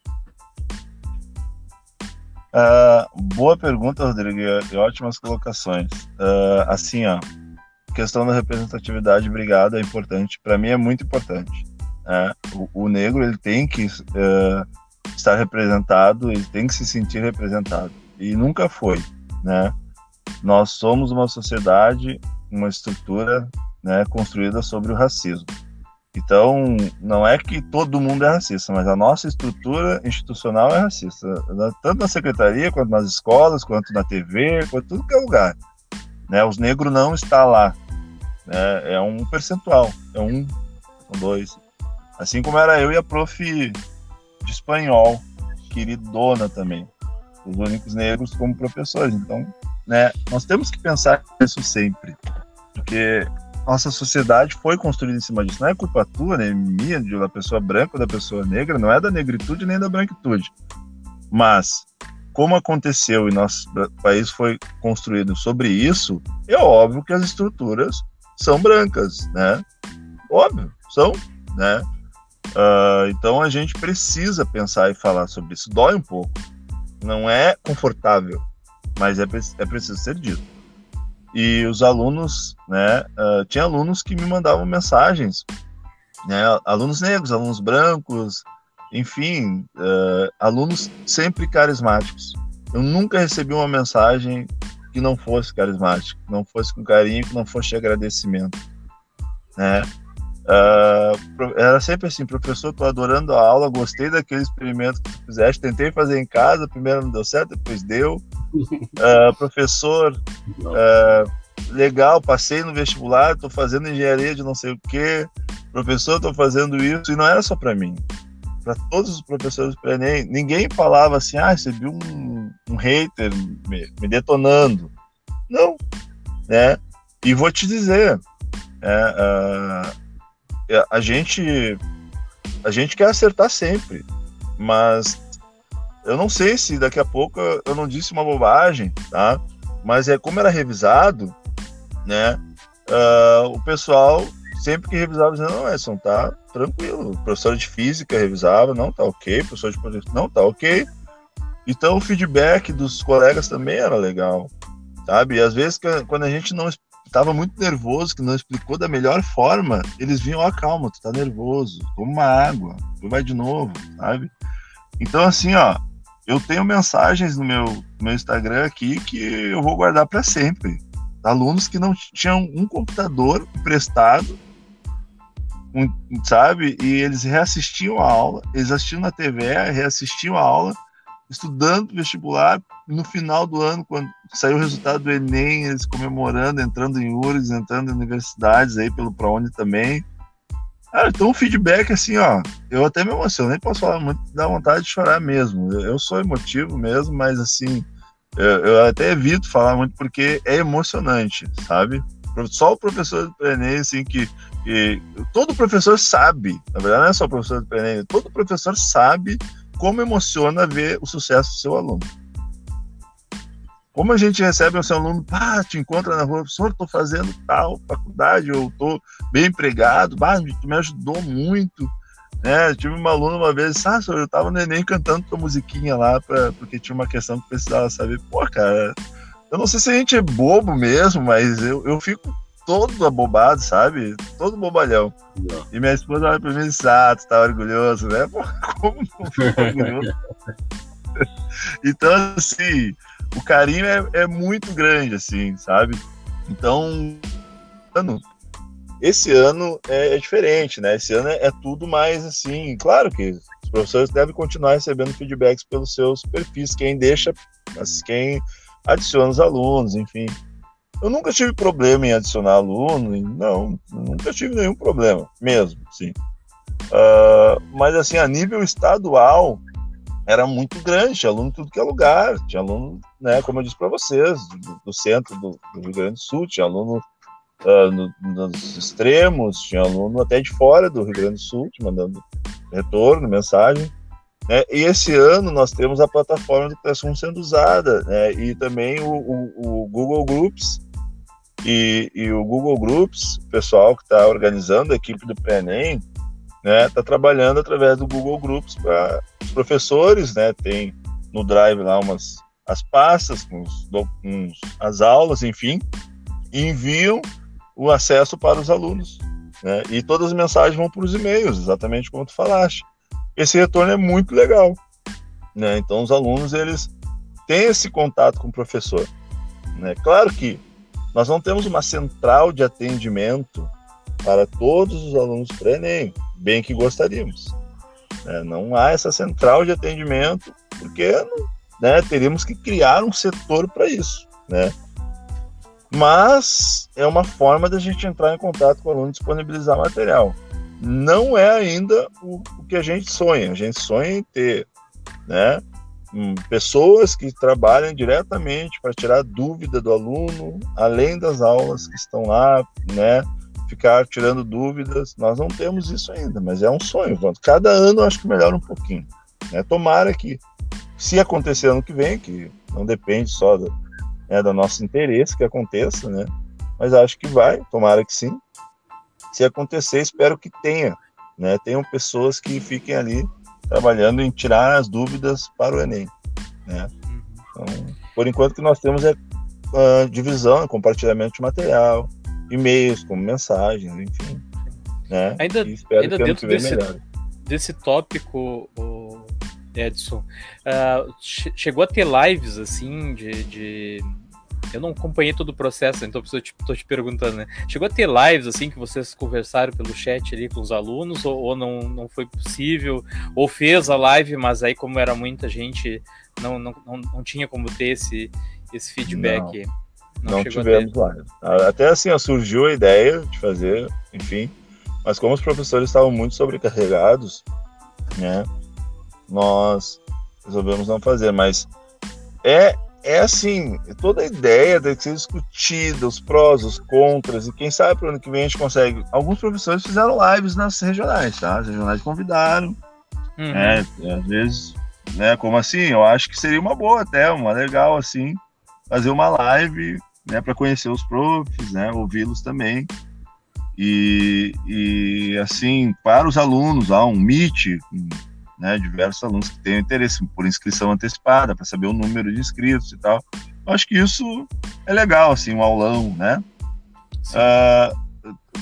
[2.55, 5.89] Uh, boa pergunta, Rodrigo, e ótimas colocações.
[6.17, 7.19] Uh, assim, ó,
[7.93, 10.39] questão da representatividade, obrigado, é importante.
[10.41, 11.65] Para mim é muito importante.
[12.05, 12.31] Né?
[12.53, 14.65] O, o, negro ele tem que uh,
[15.17, 17.91] estar representado, ele tem que se sentir representado.
[18.17, 19.03] E nunca foi,
[19.43, 19.73] né?
[20.41, 23.49] Nós somos uma sociedade, uma estrutura,
[23.83, 25.45] né, construída sobre o racismo.
[26.15, 31.27] Então, não é que todo mundo é racista, mas a nossa estrutura institucional é racista,
[31.83, 35.57] tanto na secretaria, quanto nas escolas, quanto na TV, quanto tudo que é lugar.
[36.29, 36.43] Né?
[36.43, 37.75] Os negros não estão lá.
[38.47, 38.93] Né?
[38.93, 41.57] É um percentual, é um, são dois.
[42.17, 45.21] Assim como era eu e a prof de espanhol,
[45.71, 46.87] queridona também.
[47.45, 49.13] Os únicos negros como professores.
[49.13, 49.45] Então,
[49.85, 52.15] né, nós temos que pensar nisso sempre.
[52.73, 53.27] Porque
[53.65, 55.61] nossa sociedade foi construída em cima disso.
[55.61, 59.09] Não é culpa tua, nem minha, da pessoa branca da pessoa negra, não é da
[59.09, 60.51] negritude nem da branquitude.
[61.31, 61.85] Mas,
[62.31, 63.67] como aconteceu e nosso
[64.01, 67.95] país foi construído sobre isso, é óbvio que as estruturas
[68.37, 69.63] são brancas, né?
[70.31, 71.11] Óbvio, são,
[71.55, 71.81] né?
[72.49, 75.69] Uh, então a gente precisa pensar e falar sobre isso.
[75.69, 76.31] Dói um pouco.
[77.03, 78.41] Não é confortável,
[78.99, 80.54] mas é, é preciso ser dito.
[81.35, 85.43] E os alunos, né, uh, tinha alunos que me mandavam mensagens,
[86.27, 88.41] né, alunos negros, alunos brancos,
[88.93, 92.33] enfim, uh, alunos sempre carismáticos.
[92.73, 94.47] Eu nunca recebi uma mensagem
[94.93, 98.57] que não fosse carismática, não fosse com carinho, que não fosse de agradecimento,
[99.57, 99.81] né?
[100.45, 105.61] Uh, era sempre assim, professor, tô adorando a aula, gostei daquele experimento que tu fizeste,
[105.61, 108.21] tentei fazer em casa, primeiro não deu certo, depois deu.
[108.55, 110.13] Uh, professor,
[110.59, 115.27] uh, legal, passei no vestibular, tô fazendo engenharia de não sei o que,
[115.71, 117.95] professor, tô fazendo isso, e não era só para mim,
[118.63, 123.31] para todos os professores do Enem, ninguém falava assim, ah, recebi um, um hater
[123.67, 124.91] me, me detonando.
[125.49, 125.77] Não,
[126.47, 126.77] né?
[127.23, 128.19] E vou te dizer,
[128.81, 129.91] é,
[130.71, 131.77] uh, a gente
[132.63, 134.03] a gente quer acertar sempre,
[134.57, 135.21] mas
[136.05, 139.39] eu não sei se daqui a pouco eu não disse uma bobagem, tá?
[139.83, 141.33] Mas é como era revisado,
[142.05, 142.39] né?
[142.89, 144.25] Uh, o pessoal
[144.61, 147.17] sempre que revisava dizendo não Edson, tá tranquilo.
[147.23, 149.43] Professor de física revisava, não tá ok.
[149.43, 150.85] Professor de português, não tá ok.
[151.67, 154.47] Então o feedback dos colegas também era legal,
[155.05, 155.35] sabe?
[155.35, 156.69] E às vezes quando a gente não
[157.05, 161.01] estava muito nervoso, que não explicou da melhor forma, eles vinham, ó, oh, calma, tu
[161.01, 164.29] tá nervoso, toma uma água, tu vai de novo, sabe?
[164.99, 165.77] Então, assim, ó,
[166.27, 170.79] eu tenho mensagens no meu, meu Instagram aqui que eu vou guardar para sempre.
[171.23, 174.37] Alunos que não tinham um computador emprestado,
[175.73, 175.89] um,
[176.23, 176.77] sabe?
[176.81, 180.73] E eles reassistiam a aula, eles assistiam na TV, reassistiam a aula,
[181.29, 182.61] estudando vestibular.
[182.87, 187.49] No final do ano, quando saiu o resultado do Enem, eles comemorando, entrando em URGS,
[187.49, 190.03] entrando em universidades aí pelo ProUni também.
[190.95, 192.41] Cara, então o feedback, assim, ó,
[192.71, 195.69] eu até me emociono, nem posso falar muito, dá vontade de chorar mesmo.
[195.73, 197.83] Eu sou emotivo mesmo, mas assim,
[198.37, 202.01] eu, eu até evito falar muito porque é emocionante, sabe?
[202.45, 204.25] Só o professor do Enem, assim, que,
[204.63, 205.01] que,
[205.33, 209.37] todo professor sabe, na verdade não é só o professor do Enem, todo professor sabe
[209.77, 211.99] como emociona ver o sucesso do seu aluno.
[213.95, 217.33] Como a gente recebe o seu aluno, pá, te encontra na rua, professor, estou fazendo
[217.47, 221.89] tal faculdade, ou estou bem empregado, bah, tu me ajudou muito.
[222.43, 222.71] Né?
[222.71, 225.95] Eu tive uma aluna uma vez, ah, senhor, eu estava no Enem cantando tua musiquinha
[225.95, 228.19] lá, pra, porque tinha uma questão que precisava saber.
[228.29, 228.93] Pô, cara,
[229.49, 232.35] eu não sei se a gente é bobo mesmo, mas eu, eu fico
[232.65, 234.13] todo abobado, sabe?
[234.37, 235.13] Todo bobalhão.
[235.39, 235.65] Não.
[235.71, 238.27] E minha esposa olha pra mim e diz, ah, tu tá orgulhoso, né?
[238.27, 238.43] Pô,
[238.81, 240.13] como não orgulhoso?
[241.85, 242.93] então, assim,
[243.35, 245.97] o carinho é, é muito grande, assim, sabe?
[246.49, 247.17] Então,
[247.93, 248.19] ano,
[249.01, 250.95] esse ano é, é, diferente, né?
[250.95, 252.77] Esse ano é, é, tudo mais assim.
[252.77, 257.33] Claro que os professores devem continuar recebendo feedbacks pelos seus perfis, quem deixa,
[258.05, 258.39] quem
[258.87, 260.25] adiciona os alunos, enfim.
[261.01, 266.13] Eu nunca tive problema em adicionar aluno, não, nunca tive nenhum problema, mesmo, sim.
[266.85, 269.59] Uh, mas assim, a nível estadual,
[270.27, 273.63] era muito grande, tinha aluno em tudo que é lugar, tinha aluno, né, como eu
[273.63, 276.99] disse para vocês, do, do centro do, do, Rio Grande do Sul, tinha aluno
[277.63, 278.11] uh, no,
[278.47, 282.19] nos extremos, tinha aluno até de fora do Rio Grande do Sul, te mandando
[282.73, 283.91] retorno, mensagem.
[284.49, 284.63] Né?
[284.71, 288.31] E esse ano nós temos a plataforma do Classroom sendo usada, né?
[288.31, 290.79] e também o, o, o Google Groups,
[291.63, 295.99] e, e, o Google Groups, o pessoal que está organizando a equipe do PNEM,
[296.65, 300.95] né, está trabalhando através do Google Groups para os professores, né, tem
[301.31, 302.37] no Drive lá umas
[302.67, 303.87] as pastas com, os,
[304.23, 305.79] com as aulas, enfim,
[306.51, 307.21] e enviam
[307.75, 309.19] o acesso para os alunos,
[309.61, 312.83] né, e todas as mensagens vão para os e-mails, exatamente como tu falaste.
[313.37, 314.73] Esse retorno é muito legal,
[315.55, 316.89] né, então os alunos eles
[317.45, 319.07] têm esse contato com o professor,
[319.77, 320.59] né, claro que
[321.13, 323.69] nós não temos uma central de atendimento
[324.23, 327.53] para todos os alunos pré-ENEM, bem que gostaríamos.
[328.25, 331.11] É, não há essa central de atendimento, porque
[331.81, 334.27] né, teríamos que criar um setor para isso.
[334.49, 334.71] Né?
[335.95, 340.33] Mas é uma forma da gente entrar em contato com o aluno e disponibilizar material.
[340.81, 343.51] Não é ainda o, o que a gente sonha.
[343.51, 344.67] A gente sonha em ter
[345.27, 345.61] né,
[346.49, 352.65] pessoas que trabalham diretamente para tirar dúvida do aluno, além das aulas que estão lá,
[352.93, 353.23] né?
[353.67, 355.15] Ficar tirando dúvidas.
[355.17, 357.17] Nós não temos isso ainda, mas é um sonho.
[357.41, 359.05] Cada ano eu acho que melhora um pouquinho.
[359.51, 359.63] Né?
[359.63, 360.39] Tomara que,
[360.97, 363.73] se acontecer ano que vem, que não depende só do,
[364.29, 366.25] né, do nosso interesse que aconteça, né?
[366.79, 368.37] Mas acho que vai, tomara que sim.
[369.31, 370.95] Se acontecer, espero que tenha,
[371.37, 371.57] né?
[371.63, 373.25] Tenham pessoas que fiquem ali
[373.67, 376.07] trabalhando em tirar as dúvidas para o Enem,
[376.67, 376.87] né?
[377.51, 377.65] Então,
[378.13, 382.09] por enquanto que nós temos é uh, divisão, compartilhamento de material,
[382.49, 384.41] e-mails, como mensagens, enfim.
[385.09, 385.35] Né?
[385.39, 386.75] Ainda, ainda dentro desse,
[387.43, 389.25] desse tópico, o
[389.75, 390.23] Edson,
[390.65, 393.97] uh, chegou a ter lives assim de, de,
[394.73, 397.47] Eu não acompanhei todo o processo, então estou te, te perguntando, né?
[397.67, 401.37] Chegou a ter lives assim que vocês conversaram pelo chat ali com os alunos, ou,
[401.37, 403.03] ou não, não foi possível,
[403.35, 406.01] ou fez a live, mas aí, como era muita gente,
[406.41, 408.31] não, não, não, não tinha como ter esse,
[408.73, 409.65] esse feedback.
[409.65, 409.84] Não.
[410.21, 411.15] Não, não tivemos lá.
[411.67, 414.49] Até assim, surgiu a ideia de fazer, enfim,
[415.05, 417.43] mas como os professores estavam muito sobrecarregados,
[418.17, 418.43] né,
[419.29, 419.99] nós
[420.45, 421.31] resolvemos não fazer.
[421.31, 421.67] Mas
[422.43, 427.69] é, é assim, toda a ideia deve ser discutida, os prós, os contras, e quem
[427.69, 429.03] sabe para o ano que vem a gente consegue.
[429.11, 431.59] Alguns professores fizeram lives nas regionais, tá?
[431.59, 432.75] As regionais convidaram.
[433.37, 433.55] Uhum.
[433.55, 434.73] É, às vezes,
[435.13, 435.81] né, como assim?
[435.81, 438.33] Eu acho que seria uma boa até, uma legal assim,
[438.87, 439.97] fazer uma live
[440.29, 442.85] né, para conhecer os profs, né, ouvi-los também.
[443.77, 447.77] E, e, assim, para os alunos, há um Meet,
[448.57, 452.93] né, diversos alunos que têm interesse por inscrição antecipada, para saber o número de inscritos
[452.93, 453.23] e tal.
[453.67, 454.47] Eu acho que isso
[454.85, 456.41] é legal, assim, um aulão, né?
[457.31, 458.05] Uh,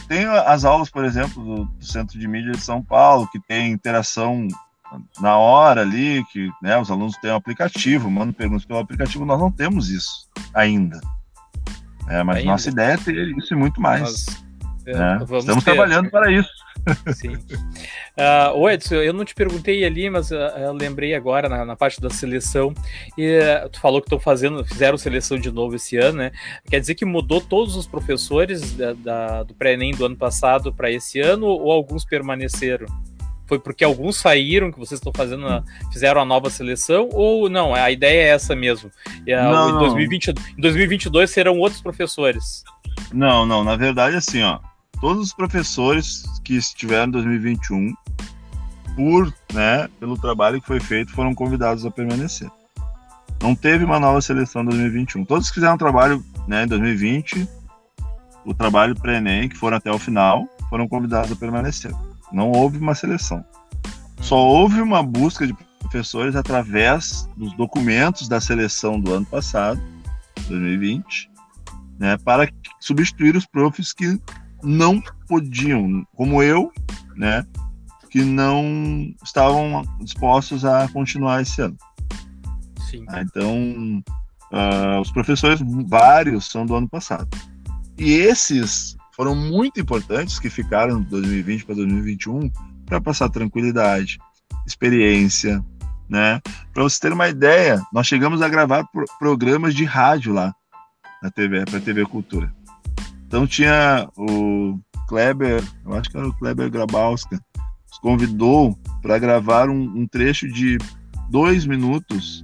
[0.07, 3.71] tem as aulas, por exemplo, do, do, Centro de Mídia de São Paulo, que tem
[3.71, 4.47] interação
[5.19, 9.25] na hora ali, que né, os alunos têm um aplicativo, mandam perguntas pelo aplicativo.
[9.25, 10.99] Nós não temos isso ainda.
[12.07, 12.51] É, mas ainda.
[12.51, 14.01] nossa ideia é ter isso e muito mais.
[14.01, 14.43] Nós,
[14.85, 15.19] é, né?
[15.21, 15.71] Estamos ter.
[15.71, 16.49] trabalhando para isso.
[17.15, 17.35] Sim.
[17.35, 21.75] Uh, ô Edson, eu não te perguntei ali, mas uh, eu lembrei agora na, na,
[21.75, 22.73] parte da seleção.
[23.17, 26.31] E uh, tu falou que estão fazendo, fizeram seleção de novo esse ano, né?
[26.69, 30.91] Quer dizer que mudou todos os professores da, da, do pré-ENEM do ano passado para
[30.91, 32.87] esse ano ou alguns permaneceram?
[33.47, 37.75] Foi porque alguns saíram que vocês estão fazendo, a, fizeram a nova seleção ou não?
[37.75, 38.89] A ideia é essa mesmo.
[39.27, 40.27] E, não, em, 2020,
[40.57, 42.63] em 2022 serão outros professores.
[43.11, 43.63] Não, não.
[43.63, 44.59] Na verdade, assim, ó
[45.03, 47.93] todos os professores que estiveram em 2021,
[48.95, 52.49] por, né, pelo trabalho que foi feito, foram convidados a permanecer.
[53.41, 55.25] Não teve uma nova seleção em 2021.
[55.25, 57.45] Todos que fizeram trabalho né, em 2020,
[58.45, 61.91] o trabalho pré-ENEM, que foram até o final, foram convidados a permanecer.
[62.34, 63.45] Não houve uma seleção.
[64.19, 69.79] Só houve uma busca de professores através dos documentos da seleção do ano passado,
[70.47, 71.29] 2020,
[71.99, 74.19] né, para substituir os profs que
[74.63, 76.71] não podiam, como eu,
[77.15, 77.45] né,
[78.09, 81.77] que não estavam dispostos a continuar esse ano.
[82.89, 83.05] Sim.
[83.09, 84.03] Ah, então,
[84.51, 87.27] uh, os professores, vários, são do ano passado.
[87.97, 92.51] E esses foram muito importantes que ficaram de 2020 para 2021
[92.86, 94.20] para passar tranquilidade,
[94.68, 95.64] experiência,
[96.09, 96.41] né?
[96.74, 100.53] Para você ter uma ideia, nós chegamos a gravar pro programas de rádio lá
[101.22, 102.53] na TV, para TV Cultura.
[103.26, 107.39] Então tinha o Kleber, eu acho que era o Kleber Grabowska,
[107.88, 110.78] nos convidou para gravar um, um, trecho de
[111.30, 112.43] dois minutos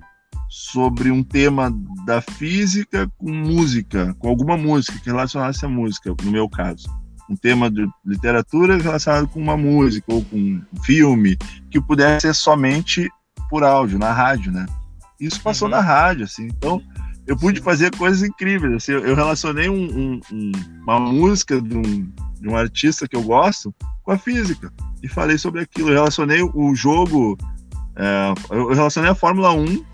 [0.49, 1.71] sobre um tema
[2.05, 6.89] da física com música, com alguma música que relacionasse a música, no meu caso.
[7.29, 11.37] Um tema de literatura relacionado com uma música ou com um filme,
[11.69, 13.07] que pudesse ser somente
[13.47, 14.65] por áudio, na rádio, né?
[15.19, 15.75] Isso passou uhum.
[15.75, 16.47] na rádio, assim.
[16.47, 16.81] Então,
[17.27, 18.73] eu pude fazer coisas incríveis.
[18.73, 23.21] Assim, eu relacionei um, um, um, uma música de um, de um artista que eu
[23.21, 24.73] gosto com a física
[25.03, 25.89] e falei sobre aquilo.
[25.89, 27.37] Eu relacionei o jogo,
[27.95, 29.85] é, eu relacionei a Fórmula 1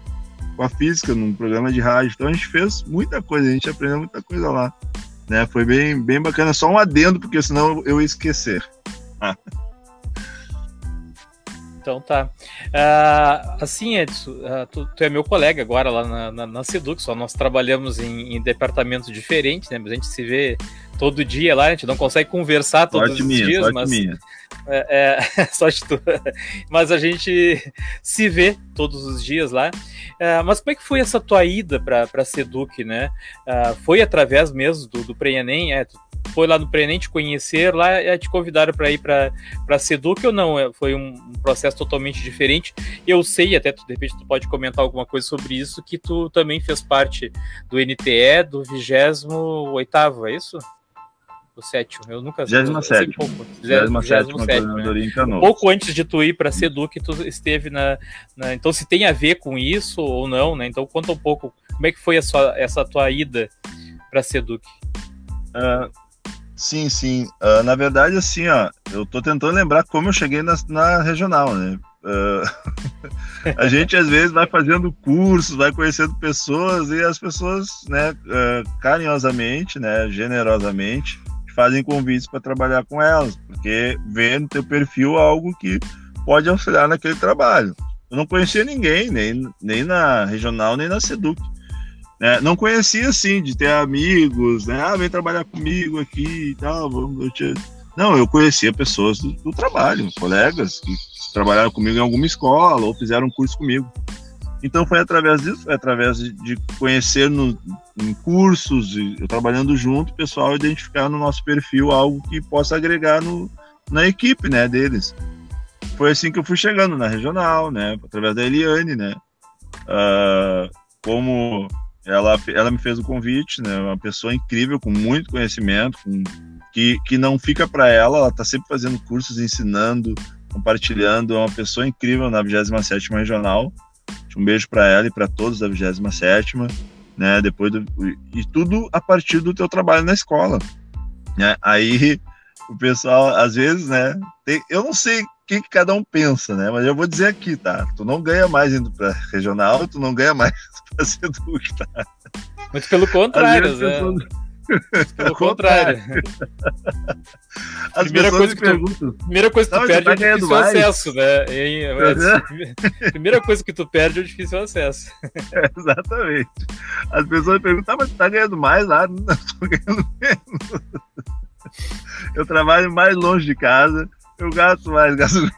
[0.55, 2.13] com a física num programa de rádio.
[2.15, 4.73] Então a gente fez muita coisa, a gente aprendeu muita coisa lá.
[5.29, 5.45] Né?
[5.47, 6.53] Foi bem, bem bacana.
[6.53, 8.63] Só um adendo, porque senão eu ia esquecer.
[11.85, 12.31] Então tá.
[12.69, 16.99] Uh, assim, Edson, uh, tu, tu, é meu colega agora lá na, na, na Seduc,
[16.99, 19.77] só nós trabalhamos em, em, departamentos diferentes, né?
[19.77, 20.57] Mas a gente se vê
[20.97, 23.87] todo dia lá, a gente não consegue conversar todos sorte os minha, dias, mas.
[23.87, 24.17] Minha.
[24.67, 26.01] É, é, sorte tu.
[26.69, 27.71] mas a gente
[28.01, 29.71] se vê todos os dias lá.
[30.15, 33.09] Uh, mas como é que foi essa tua ida para a Seduc, né?
[33.47, 35.73] Uh, foi através mesmo do, do Pre-ENEM?
[35.73, 35.85] É,
[36.33, 39.31] foi lá no Prenem te conhecer, lá é, te convidaram para ir para
[39.69, 40.57] a Seduc ou não?
[40.57, 42.73] É, foi um, um, processo totalmente diferente.
[43.05, 46.29] Eu sei, até tu, de repente tu pode comentar alguma coisa sobre isso, que tu
[46.29, 47.31] também fez parte
[47.69, 50.57] do NTE do 28 é isso?
[51.55, 52.63] O sétimo, eu nunca sei.
[52.63, 53.15] 27.
[53.15, 53.45] Pouco.
[53.63, 55.21] 27.
[55.21, 57.97] Um pouco antes de tu ir para a Seduc, tu esteve na,
[58.35, 60.67] na, Então, se tem a ver com isso ou não, né?
[60.67, 63.49] Então, conta um pouco como é que foi essa, essa tua ida
[64.11, 64.65] para a Seduc.
[65.55, 65.89] Uh,
[66.55, 67.27] Sim, sim.
[67.41, 71.53] Uh, na verdade, assim, ó, eu tô tentando lembrar como eu cheguei na, na regional,
[71.53, 71.77] né?
[72.01, 78.11] Uh, a gente às vezes vai fazendo cursos, vai conhecendo pessoas e as pessoas, né,
[78.11, 81.19] uh, carinhosamente, né, generosamente,
[81.55, 85.79] fazem convites para trabalhar com elas, porque vê no teu perfil algo que
[86.25, 87.75] pode auxiliar naquele trabalho.
[88.09, 91.41] Eu não conhecia ninguém, nem, nem na regional, nem na Seduc.
[92.19, 92.39] Né?
[92.41, 94.81] Não conhecia assim, de ter amigos, né?
[94.81, 96.89] Ah, vem trabalhar comigo aqui e tal.
[96.89, 97.53] Vamos, eu te...
[97.97, 100.93] Não, eu conhecia pessoas do, do, trabalho, colegas que
[101.33, 103.89] trabalharam comigo em alguma escola ou fizeram um curso comigo.
[104.65, 107.55] Então foi através disso, foi através de, de conhecer no,
[108.01, 113.21] em cursos, e, trabalhando junto, o pessoal identificar no nosso perfil algo que possa agregar
[113.21, 113.47] no,
[113.91, 115.13] na equipe, né, deles.
[115.97, 119.13] Foi assim que eu fui chegando na regional, né, através da Eliane, né.
[119.83, 120.67] Uh,
[121.03, 121.67] como
[122.03, 123.77] ela, ela me fez o convite, né?
[123.77, 126.23] Uma pessoa incrível, com muito conhecimento, com,
[126.73, 130.15] que, que não fica para ela, ela está sempre fazendo cursos, ensinando,
[130.51, 131.35] compartilhando.
[131.35, 133.71] É uma pessoa incrível na 27 Regional.
[134.35, 136.57] Um beijo para ela e para todos da 27
[137.17, 137.41] né?
[137.41, 137.85] Depois do,
[138.33, 140.59] e tudo a partir do teu trabalho na escola,
[141.37, 141.55] né?
[141.61, 142.19] Aí
[142.69, 144.19] o pessoal às vezes, né?
[144.45, 146.69] Tem, eu não sei o que, que, cada um pensa, né?
[146.69, 147.85] Mas eu vou dizer aqui, tá?
[147.95, 150.51] Tu não ganha mais indo para regional, tu não ganha mais
[150.95, 152.05] para ser Duque, tá?
[152.73, 154.44] Muito pelo contrário, né?
[155.15, 155.99] Pelo contrário.
[157.95, 159.13] As Primeira coisa tu-.
[159.13, 160.67] Primeira coisa que tu perde tá é o difícil mais.
[160.75, 161.45] acesso, né?
[161.49, 162.41] Edson?
[163.11, 165.09] Primeira coisa que tu perde é o difícil acesso.
[165.77, 166.49] Exatamente.
[167.11, 169.07] As pessoas perguntam, "Ah, mas tu tá ganhando mais lá?
[169.07, 170.81] Não, tô ganhando menos.
[172.35, 174.09] Eu trabalho mais longe de casa,
[174.39, 175.51] eu gasto mais gasolina.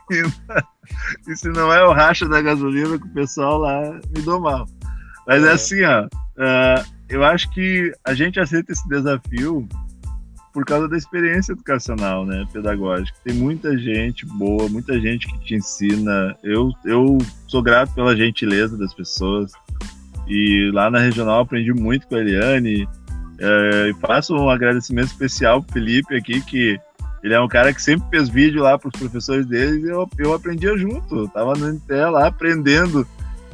[1.27, 3.81] E se não é o racha da gasolina que o pessoal lá
[4.15, 4.65] me dou mal.
[5.25, 5.51] Mas é É.
[5.51, 6.07] assim, ó.
[6.39, 9.67] ah, eu acho que a gente aceita esse desafio
[10.53, 13.17] por causa da experiência educacional, né, pedagógica.
[13.23, 16.35] Tem muita gente boa, muita gente que te ensina.
[16.43, 19.51] Eu, eu sou grato pela gentileza das pessoas.
[20.27, 22.87] E lá na regional aprendi muito com a Eliane.
[23.39, 26.79] É, e faço um agradecimento especial pro Felipe aqui, que
[27.23, 30.09] ele é um cara que sempre fez vídeo lá para os professores dele e eu,
[30.17, 31.15] eu aprendia junto.
[31.15, 33.07] Eu tava no NTE lá aprendendo.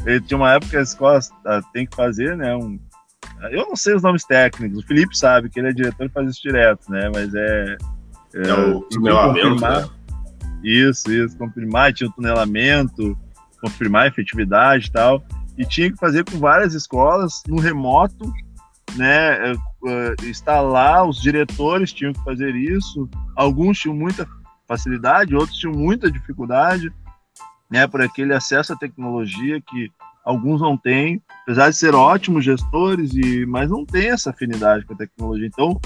[0.06, 2.56] Ele tinha uma época que a escola ah, tem que fazer, né?
[2.56, 2.80] Um,
[3.52, 6.30] eu não sei os nomes técnicos, o Felipe sabe que ele é diretor e faz
[6.30, 7.10] isso direto, né?
[7.14, 7.78] Mas é.
[8.36, 9.90] É o tinha que tunelamento, confirmar- né?
[10.64, 13.18] Isso, isso, confirmar, tinha o tunelamento,
[13.62, 15.24] confirmar a efetividade e tal.
[15.58, 18.32] E tinha que fazer com várias escolas no remoto,
[18.96, 19.52] né?
[19.52, 19.56] eh,
[19.88, 23.10] eh, instalar, os diretores tinham que fazer isso.
[23.36, 24.28] Alguns tinham muita
[24.68, 26.92] facilidade, outros tinham muita dificuldade,
[27.70, 27.86] né?
[27.86, 29.92] Por aquele acesso à tecnologia que
[30.24, 34.94] alguns não têm, apesar de ser ótimos gestores, e mas não tem essa afinidade com
[34.94, 35.48] a tecnologia.
[35.48, 35.80] Então,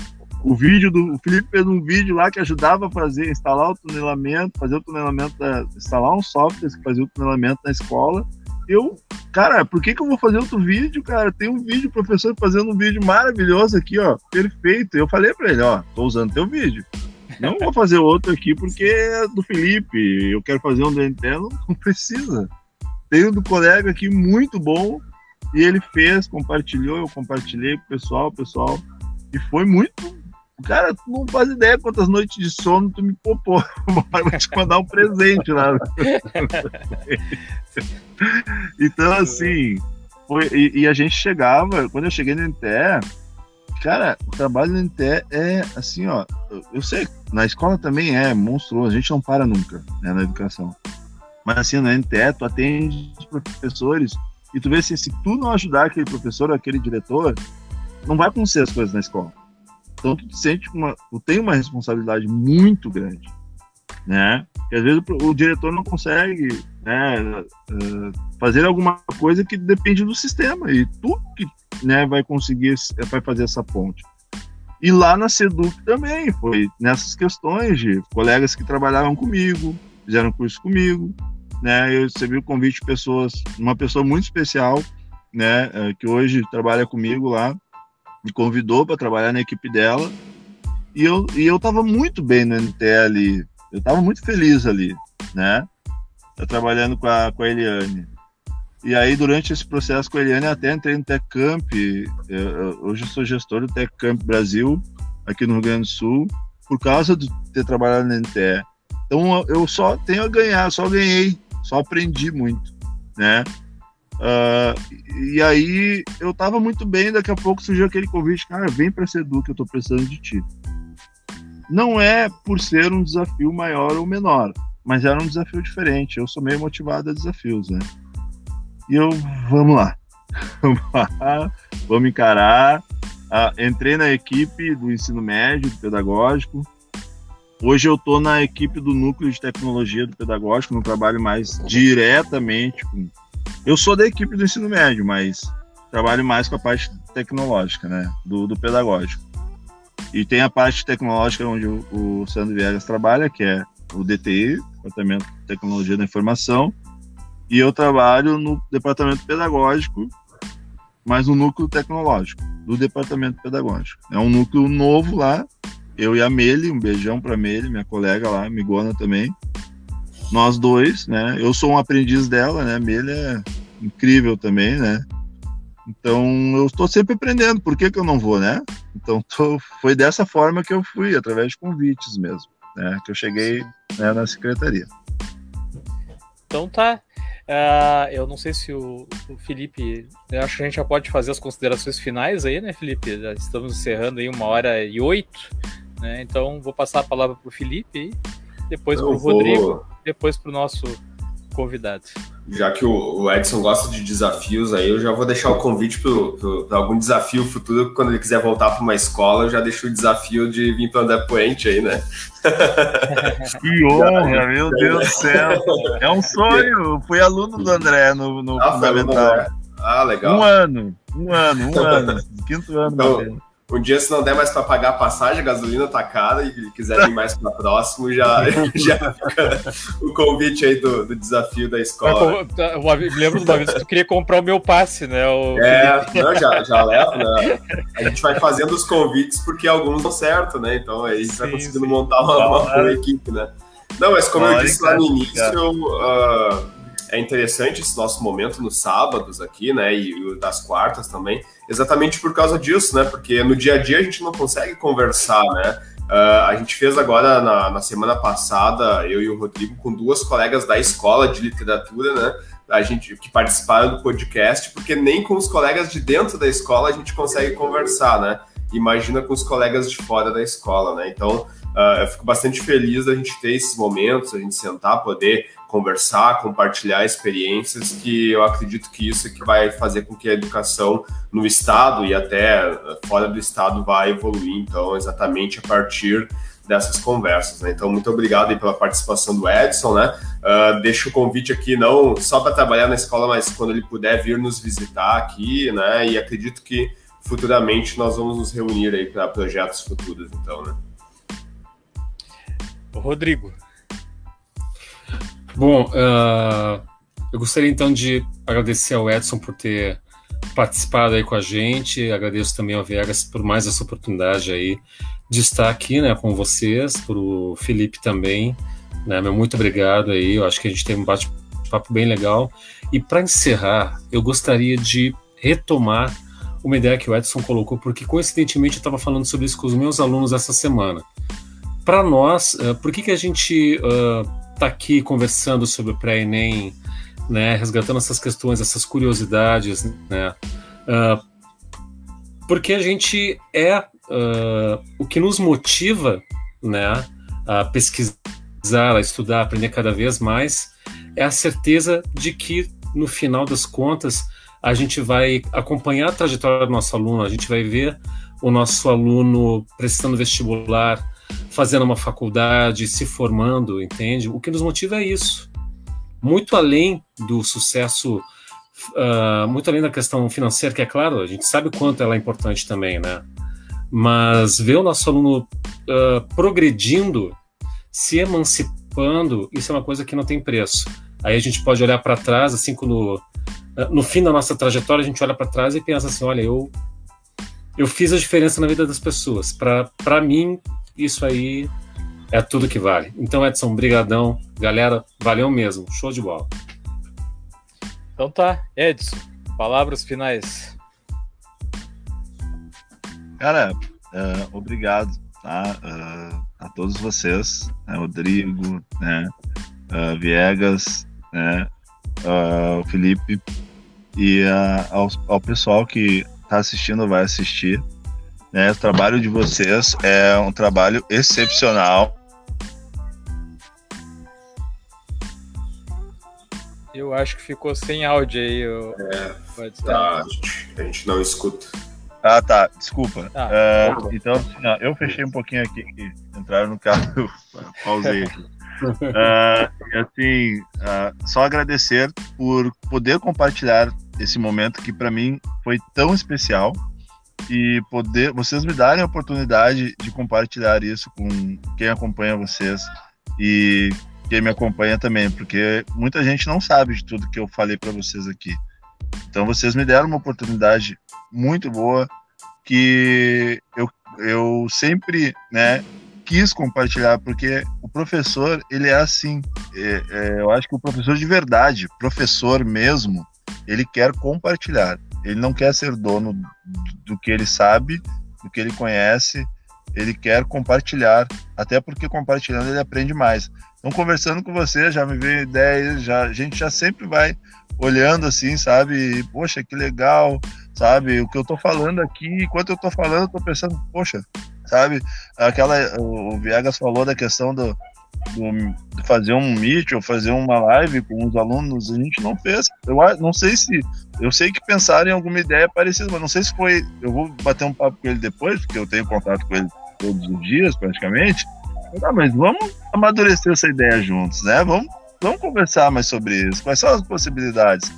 [0.44, 3.76] o vídeo do o Felipe fez um vídeo lá que ajudava a fazer, instalar o
[3.76, 8.26] tunelamento, fazer o tunelamento, da, instalar um software que fazia o tunelamento na escola.
[8.68, 8.96] Eu,
[9.32, 11.32] cara, por que, que eu vou fazer outro vídeo, cara?
[11.32, 14.98] Tem um vídeo, professor fazendo um vídeo maravilhoso aqui, ó, perfeito.
[14.98, 16.86] Eu falei para ele, ó, tô usando teu vídeo.
[17.40, 20.32] Não vou fazer outro aqui porque é do Felipe.
[20.32, 22.50] Eu quero fazer um do NTE, não, não precisa.
[23.10, 25.00] Tem um do colega aqui muito bom
[25.54, 28.80] e ele fez, compartilhou, eu compartilhei com o pessoal, pessoal.
[29.34, 30.18] E foi muito.
[30.64, 33.64] Cara, tu não faz ideia quantas noites de sono tu me popou.
[33.88, 35.78] Vou te mandar um presente lá.
[38.80, 39.76] então, assim,
[40.28, 43.00] foi, e, e a gente chegava, quando eu cheguei no NTE,
[43.84, 46.26] cara, o trabalho no NTE é assim, ó.
[46.50, 50.24] Eu, eu sei, na escola também é monstruoso, a gente não para nunca, né, na
[50.24, 50.76] educação.
[51.48, 54.12] Mas assim, no NTE, tu atende professores
[54.54, 57.34] e tu vê assim, se tu não ajudar aquele professor aquele diretor,
[58.06, 59.32] não vai acontecer as coisas na escola.
[59.94, 63.30] Então tu te sente uma, tu tem uma responsabilidade muito grande,
[64.06, 64.46] né?
[64.56, 66.50] Porque às vezes o, o diretor não consegue,
[66.84, 71.46] né, eh, fazer alguma coisa que depende do sistema e tu que,
[71.82, 72.76] né, vai conseguir,
[73.10, 74.04] vai fazer essa ponte.
[74.82, 79.74] E lá na Seduc também foi nessas questões de colegas que trabalhavam comigo,
[80.06, 81.16] fizeram curso comigo,
[81.62, 81.96] né?
[81.96, 84.82] Eu recebi o convite de pessoas, uma pessoa muito especial,
[85.34, 87.56] né, eh, que hoje trabalha comigo lá,
[88.24, 90.12] me convidou para trabalhar na equipe dela.
[90.96, 93.46] E eu e eu tava muito bem no NT ali.
[93.72, 94.96] Eu tava muito feliz ali,
[95.36, 95.64] né?
[96.48, 98.08] Trabalhando com a, com a Eliane.
[98.84, 101.64] E aí, durante esse processo com a Eliane, até entrei no Tech Camp.
[102.30, 104.82] Eu- hoje eu sou gestor do Tech Camp Brasil,
[105.26, 106.28] aqui no Rio Grande do Sul,
[106.68, 108.64] por causa de ter trabalhado no NTE.
[109.06, 111.38] Então, eu só tenho a ganhar, só ganhei,
[111.68, 112.74] só aprendi muito,
[113.18, 113.44] né?
[114.22, 114.74] Ah,
[115.20, 119.06] e aí eu tava muito bem, daqui a pouco surgiu aquele convite, cara, vem para
[119.06, 120.44] Sedu que eu tô precisando de ti.
[121.70, 124.54] Não é por ser um desafio maior ou menor,
[124.86, 126.18] mas era um desafio diferente.
[126.18, 127.80] Eu sou meio motivado a desafios, né?
[128.90, 129.10] E eu,
[129.50, 129.94] vamos lá,
[130.62, 131.52] vamos lá,
[131.86, 132.82] vamos encarar.
[133.30, 136.62] Ah, entrei na equipe do ensino médio, do pedagógico.
[137.62, 142.86] Hoje eu estou na equipe do núcleo de tecnologia do pedagógico, não trabalho mais diretamente
[142.86, 143.10] com
[143.66, 145.42] eu sou da equipe do ensino médio, mas
[145.92, 148.10] trabalho mais com a parte tecnológica, né?
[148.26, 149.22] Do, do pedagógico.
[150.14, 153.64] E tem a parte tecnológica onde o, o Sandro Viegas trabalha, que é
[153.94, 156.74] o DTI, Departamento de Tecnologia da Informação,
[157.50, 160.08] e eu trabalho no departamento pedagógico,
[161.06, 164.02] mas no núcleo tecnológico do departamento pedagógico.
[164.12, 165.46] É um núcleo novo lá.
[165.98, 169.34] Eu e a Meli, um beijão para Meli, minha colega lá, amigona também
[170.32, 171.38] nós dois, né?
[171.40, 172.76] Eu sou um aprendiz dela, né?
[172.76, 173.42] A Meli é
[173.82, 175.04] incrível também, né?
[175.88, 176.26] Então
[176.56, 177.62] eu estou sempre aprendendo.
[177.62, 178.62] Por que, que eu não vou, né?
[178.96, 183.00] Então tô- foi dessa forma que eu fui, através de convites mesmo, né?
[183.06, 183.64] Que eu cheguei
[183.98, 184.86] né, na secretaria.
[186.46, 187.02] Então tá.
[187.50, 190.06] Ah, eu não sei se o, o Felipe.
[190.30, 193.22] Eu acho que a gente já pode fazer as considerações finais aí, né, Felipe?
[193.22, 195.50] Já estamos encerrando aí uma hora e oito.
[196.02, 196.22] Né?
[196.22, 198.14] Então vou passar a palavra para o Felipe
[198.70, 200.86] depois para o Eu vou- Rodrigo, depois para o nosso
[201.56, 202.04] convidado.
[202.50, 206.78] já que o Edson gosta de desafios, aí eu já vou deixar o convite para
[206.78, 210.50] algum desafio futuro, quando ele quiser voltar para uma escola, eu já deixo o desafio
[210.52, 212.02] de vir para o André Puente aí, né?
[213.60, 215.64] Que honra, meu Deus do céu!
[216.00, 216.94] É um sonho!
[216.94, 219.48] Eu fui aluno do André no, no ah, Fundamental.
[219.80, 220.38] Ah, legal.
[220.38, 222.24] Um ano, um ano, um ano.
[222.48, 222.94] Quinto ano.
[222.94, 223.38] Então,
[223.70, 226.72] um dia, se não der mais para pagar a passagem, a gasolina tá cara e
[226.72, 231.78] quiser vir mais para próximo, já, já fica o convite aí do, do desafio da
[231.78, 232.48] escola.
[232.58, 235.28] Eu, eu, eu lembro de uma vez que tu queria comprar o meu passe, né?
[235.28, 235.60] O...
[235.62, 237.60] É, não, já, já levo, né?
[237.98, 240.78] A gente vai fazendo os convites porque alguns dão certo, né?
[240.78, 241.88] Então aí a gente sim, vai conseguindo sim.
[241.88, 243.50] montar uma, uma boa equipe, né?
[244.00, 246.77] Não, mas como Olha, eu disse lá no início, uh,
[247.10, 249.94] é interessante esse nosso momento nos sábados aqui, né?
[249.94, 253.04] E, e das quartas também, exatamente por causa disso, né?
[253.04, 255.82] Porque no dia a dia a gente não consegue conversar, né?
[256.10, 260.24] Uh, a gente fez agora na, na, semana passada, eu e o Rodrigo, com duas
[260.24, 262.34] colegas da escola de literatura, né?
[262.70, 266.90] A gente que participaram do podcast, porque nem com os colegas de dentro da escola
[266.90, 268.40] a gente consegue conversar, né?
[268.72, 271.10] Imagina com os colegas de fora da escola, né?
[271.10, 275.50] Então, uh, eu fico bastante feliz da gente ter esses momentos, a gente sentar, poder
[275.68, 280.34] conversar, compartilhar experiências, que eu acredito que isso é que vai fazer com que a
[280.34, 286.28] educação no estado e até eh, fora do estado vá evoluir, então, exatamente a partir
[286.68, 287.62] dessas conversas.
[287.62, 287.72] Né?
[287.72, 290.18] Então, muito obrigado pela participação do Edson, né?
[290.38, 294.22] Uh, deixo o convite aqui não só para trabalhar na escola, mas quando ele puder
[294.22, 296.08] vir nos visitar aqui, né?
[296.08, 296.90] E acredito que
[297.22, 300.76] futuramente nós vamos nos reunir aí para projetos futuros, então, né?
[302.94, 303.54] Rodrigo,
[305.58, 306.80] Bom, uh,
[307.34, 310.00] eu gostaria então de agradecer ao Edson por ter
[310.54, 312.12] participado aí com a gente.
[312.12, 314.78] Agradeço também ao Viegas por mais essa oportunidade aí
[315.32, 318.56] de estar aqui, né, com vocês, para o Felipe também,
[319.08, 320.36] né, meu muito obrigado aí.
[320.36, 322.52] Eu acho que a gente tem um bate-papo bem legal.
[322.94, 326.16] E para encerrar, eu gostaria de retomar
[326.64, 329.74] uma ideia que o Edson colocou, porque coincidentemente eu estava falando sobre isso com os
[329.74, 331.04] meus alunos essa semana.
[331.84, 336.74] Para nós, uh, por que, que a gente uh, tá aqui conversando sobre o pré-ENEM,
[337.30, 340.30] né, resgatando essas questões, essas curiosidades, né,
[340.88, 341.22] uh,
[342.48, 346.22] porque a gente é uh, o que nos motiva,
[346.64, 347.06] né,
[347.46, 350.72] a pesquisar, a estudar, a aprender cada vez mais,
[351.16, 354.24] é a certeza de que no final das contas
[354.62, 358.00] a gente vai acompanhar a trajetória do nosso aluno, a gente vai ver
[358.42, 361.04] o nosso aluno prestando vestibular,
[361.50, 364.30] fazendo uma faculdade, se formando, entende?
[364.30, 365.50] O que nos motiva é isso.
[366.22, 371.48] Muito além do sucesso, uh, muito além da questão financeira, que é claro, a gente
[371.48, 373.24] sabe o quanto ela é importante também, né?
[373.90, 377.36] Mas ver o nosso aluno uh, progredindo,
[377.92, 380.90] se emancipando, isso é uma coisa que não tem preço.
[381.24, 383.22] Aí a gente pode olhar para trás, assim, quando uh,
[383.90, 386.70] no fim da nossa trajetória, a gente olha para trás e pensa assim: olha, eu
[387.78, 389.52] eu fiz a diferença na vida das pessoas.
[389.52, 390.60] Para mim,
[390.98, 391.70] isso aí
[392.32, 393.14] é tudo que vale.
[393.18, 394.40] Então, Edson, brigadão.
[394.60, 395.86] Galera, valeu mesmo.
[395.92, 396.48] Show de bola.
[398.14, 399.16] Então tá, Edson,
[399.58, 400.76] palavras finais.
[403.38, 405.12] Cara, uh, obrigado
[405.44, 405.78] tá?
[405.84, 407.96] Uh, a todos vocês, né?
[407.96, 409.30] Rodrigo, né?
[409.92, 411.68] Uh, Viegas, né?
[412.80, 413.40] o Felipe
[414.18, 414.44] e
[414.90, 417.82] ao, ao pessoal que está assistindo vai assistir.
[418.58, 418.72] Né?
[418.72, 422.18] O trabalho de vocês é um trabalho excepcional.
[426.92, 428.62] Eu acho que ficou sem áudio aí.
[428.62, 428.96] Eu...
[429.14, 431.68] É, Pode tá, a gente, a gente não escuta.
[432.24, 432.68] Ah, tá.
[432.76, 433.30] Desculpa.
[433.36, 435.86] Ah, uh, então, assim, ó, eu fechei um pouquinho aqui,
[436.36, 437.30] entraram no carro, eu
[437.84, 438.40] pausei aqui.
[438.42, 446.12] Uh, assim, uh, só agradecer por poder compartilhar esse momento que para mim foi tão
[446.12, 446.74] especial
[447.50, 452.82] e poder vocês me darem a oportunidade de compartilhar isso com quem acompanha vocês
[453.40, 453.90] e
[454.30, 457.92] quem me acompanha também, porque muita gente não sabe de tudo que eu falei para
[457.92, 458.54] vocês aqui.
[459.30, 460.98] Então vocês me deram uma oportunidade
[461.32, 462.08] muito boa
[462.66, 463.90] que eu,
[464.20, 465.84] eu sempre, né,
[466.26, 469.42] quis compartilhar, porque o professor, ele é assim,
[469.74, 473.26] é, é, eu acho que o professor de verdade, professor mesmo,
[473.68, 475.00] ele quer compartilhar.
[475.24, 476.34] Ele não quer ser dono
[477.06, 478.02] do que ele sabe,
[478.44, 479.46] do que ele conhece,
[479.96, 483.50] ele quer compartilhar, até porque compartilhando ele aprende mais.
[483.80, 487.36] Então, conversando com você, já me veio ideias, já, a gente já sempre vai
[487.80, 489.24] olhando assim, sabe?
[489.32, 490.40] poxa, que legal,
[490.74, 491.20] sabe?
[491.22, 494.22] O que eu tô falando aqui, enquanto eu tô falando, eu tô pensando, poxa,
[494.66, 495.02] sabe?
[495.38, 497.78] Aquela, o Viegas falou da questão do,
[499.06, 502.68] fazer um meet ou fazer uma live com os alunos, a gente não fez.
[502.86, 503.80] Eu não sei se.
[504.20, 506.86] Eu sei que pensaram em alguma ideia parecida, mas não sei se foi.
[507.02, 509.68] Eu vou bater um papo com ele depois, porque eu tenho contato com ele
[509.98, 511.46] todos os dias, praticamente.
[512.04, 514.64] Ah, mas vamos amadurecer essa ideia juntos, né?
[514.64, 514.88] Vamos,
[515.22, 516.64] vamos conversar mais sobre isso.
[516.64, 517.92] Quais são as possibilidades?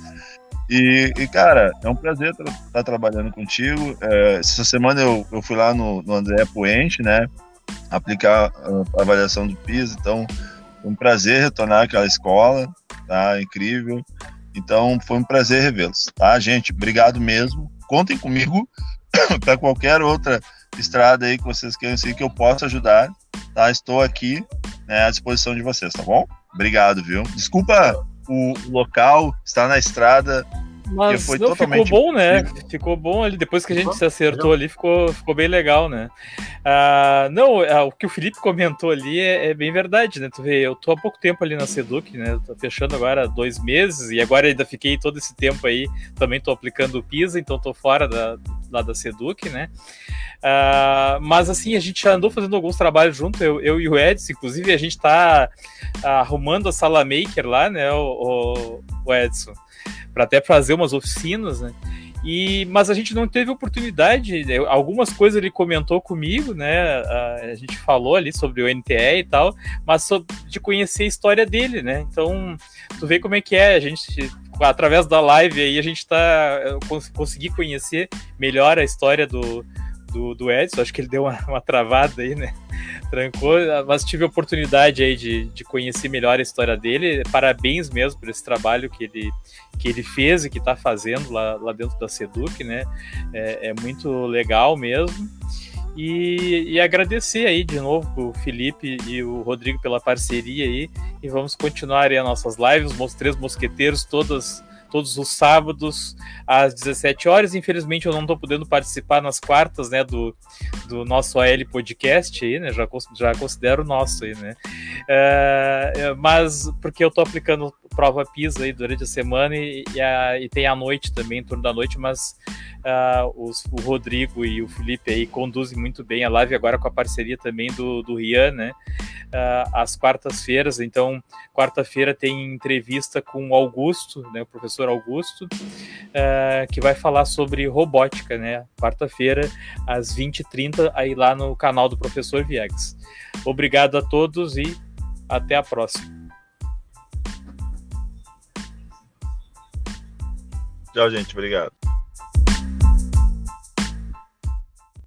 [0.70, 3.96] E, e cara, é um prazer estar tá trabalhando contigo.
[4.00, 7.26] É, essa semana eu, eu fui lá no, no André Puente, né?
[7.90, 9.96] Aplicar a, avaliação do PISA.
[9.98, 10.26] Então,
[10.80, 12.68] foi um prazer retornar àquela escola,
[13.06, 13.40] tá?
[13.40, 14.04] Incrível.
[14.54, 16.72] Então, foi um prazer revê-los, tá, gente?
[16.72, 17.70] Obrigado mesmo.
[17.88, 18.68] Contem comigo
[19.40, 20.40] para qualquer outra
[20.78, 23.10] estrada aí que vocês queiram seguir que eu possa ajudar,
[23.54, 23.70] tá?
[23.70, 24.44] Estou aqui
[24.86, 26.26] né, à disposição de vocês, tá bom?
[26.54, 27.22] Obrigado, viu?
[27.34, 27.94] Desculpa
[28.28, 30.46] o local, estar na estrada,
[30.90, 32.44] mas foi não, totalmente ficou bom, né?
[32.68, 33.36] Ficou bom ali.
[33.36, 36.10] Depois que a gente se acertou ali, ficou, ficou bem legal, né?
[36.64, 40.28] Ah, não, ah, o que o Felipe comentou ali é, é, bem verdade, né?
[40.34, 42.38] Tu vê, eu tô há pouco tempo ali na Seduc, né?
[42.44, 45.86] Tô fechando agora dois meses e agora ainda fiquei todo esse tempo aí.
[46.16, 48.36] Também tô aplicando o PISA, então tô fora da,
[48.70, 49.68] lá da Seduc, né?
[50.42, 53.98] Ah, mas assim, a gente já andou fazendo alguns trabalhos junto, eu, eu e o
[53.98, 55.48] Edson, inclusive a gente tá
[56.02, 57.92] arrumando a sala maker lá, né?
[57.92, 59.52] o, o, o Edson
[60.12, 61.72] para até fazer umas oficinas, né?
[62.22, 64.44] E, mas a gente não teve oportunidade.
[64.44, 64.58] Né?
[64.68, 67.02] Algumas coisas ele comentou comigo, né?
[67.02, 69.54] A, a gente falou ali sobre o NTE e tal,
[69.86, 72.00] mas sobre, de conhecer a história dele, né?
[72.10, 72.56] Então,
[72.98, 73.74] tu vê como é que é.
[73.74, 74.30] A gente,
[74.60, 76.60] através da live aí, a gente tá
[77.14, 78.08] conseguir conhecer
[78.38, 79.64] melhor a história do,
[80.10, 80.80] do, do Edson.
[80.80, 82.54] Acho que ele deu uma, uma travada aí, né?
[83.10, 83.56] Trancou,
[83.86, 87.22] mas tive a oportunidade aí de, de conhecer melhor a história dele.
[87.30, 89.30] Parabéns mesmo por esse trabalho que ele,
[89.78, 92.84] que ele fez e que está fazendo lá, lá dentro da Seduc, né?
[93.32, 95.28] É, é muito legal mesmo.
[95.96, 100.88] E, e, agradecer aí de novo o Felipe e o Rodrigo pela parceria aí.
[101.22, 106.74] E vamos continuar aí as nossas lives, os três mosqueteiros, todas todos os sábados às
[106.74, 107.54] 17 horas.
[107.54, 110.34] Infelizmente eu não estou podendo participar nas quartas, né, do,
[110.88, 114.54] do nosso AL Podcast aí, né, já, já considero nosso aí, né,
[115.08, 120.40] é, mas porque eu estou aplicando prova PISA aí durante a semana e, e, a,
[120.40, 122.36] e, tem a noite também, em torno da noite, mas
[122.78, 126.88] uh, os, o Rodrigo e o Felipe aí conduzem muito bem a live agora com
[126.88, 128.72] a parceria também do, do Rian, né,
[129.26, 131.22] uh, às quartas-feiras, então
[131.52, 137.66] quarta-feira tem entrevista com o Augusto, né, o professor Augusto, uh, que vai falar sobre
[137.66, 138.64] robótica, né?
[138.80, 139.48] Quarta-feira,
[139.86, 142.96] às 20h30, aí lá no canal do professor Viegas.
[143.44, 144.76] Obrigado a todos e
[145.28, 146.19] até a próxima.
[150.92, 151.32] Tchau, gente.
[151.32, 151.72] Obrigado.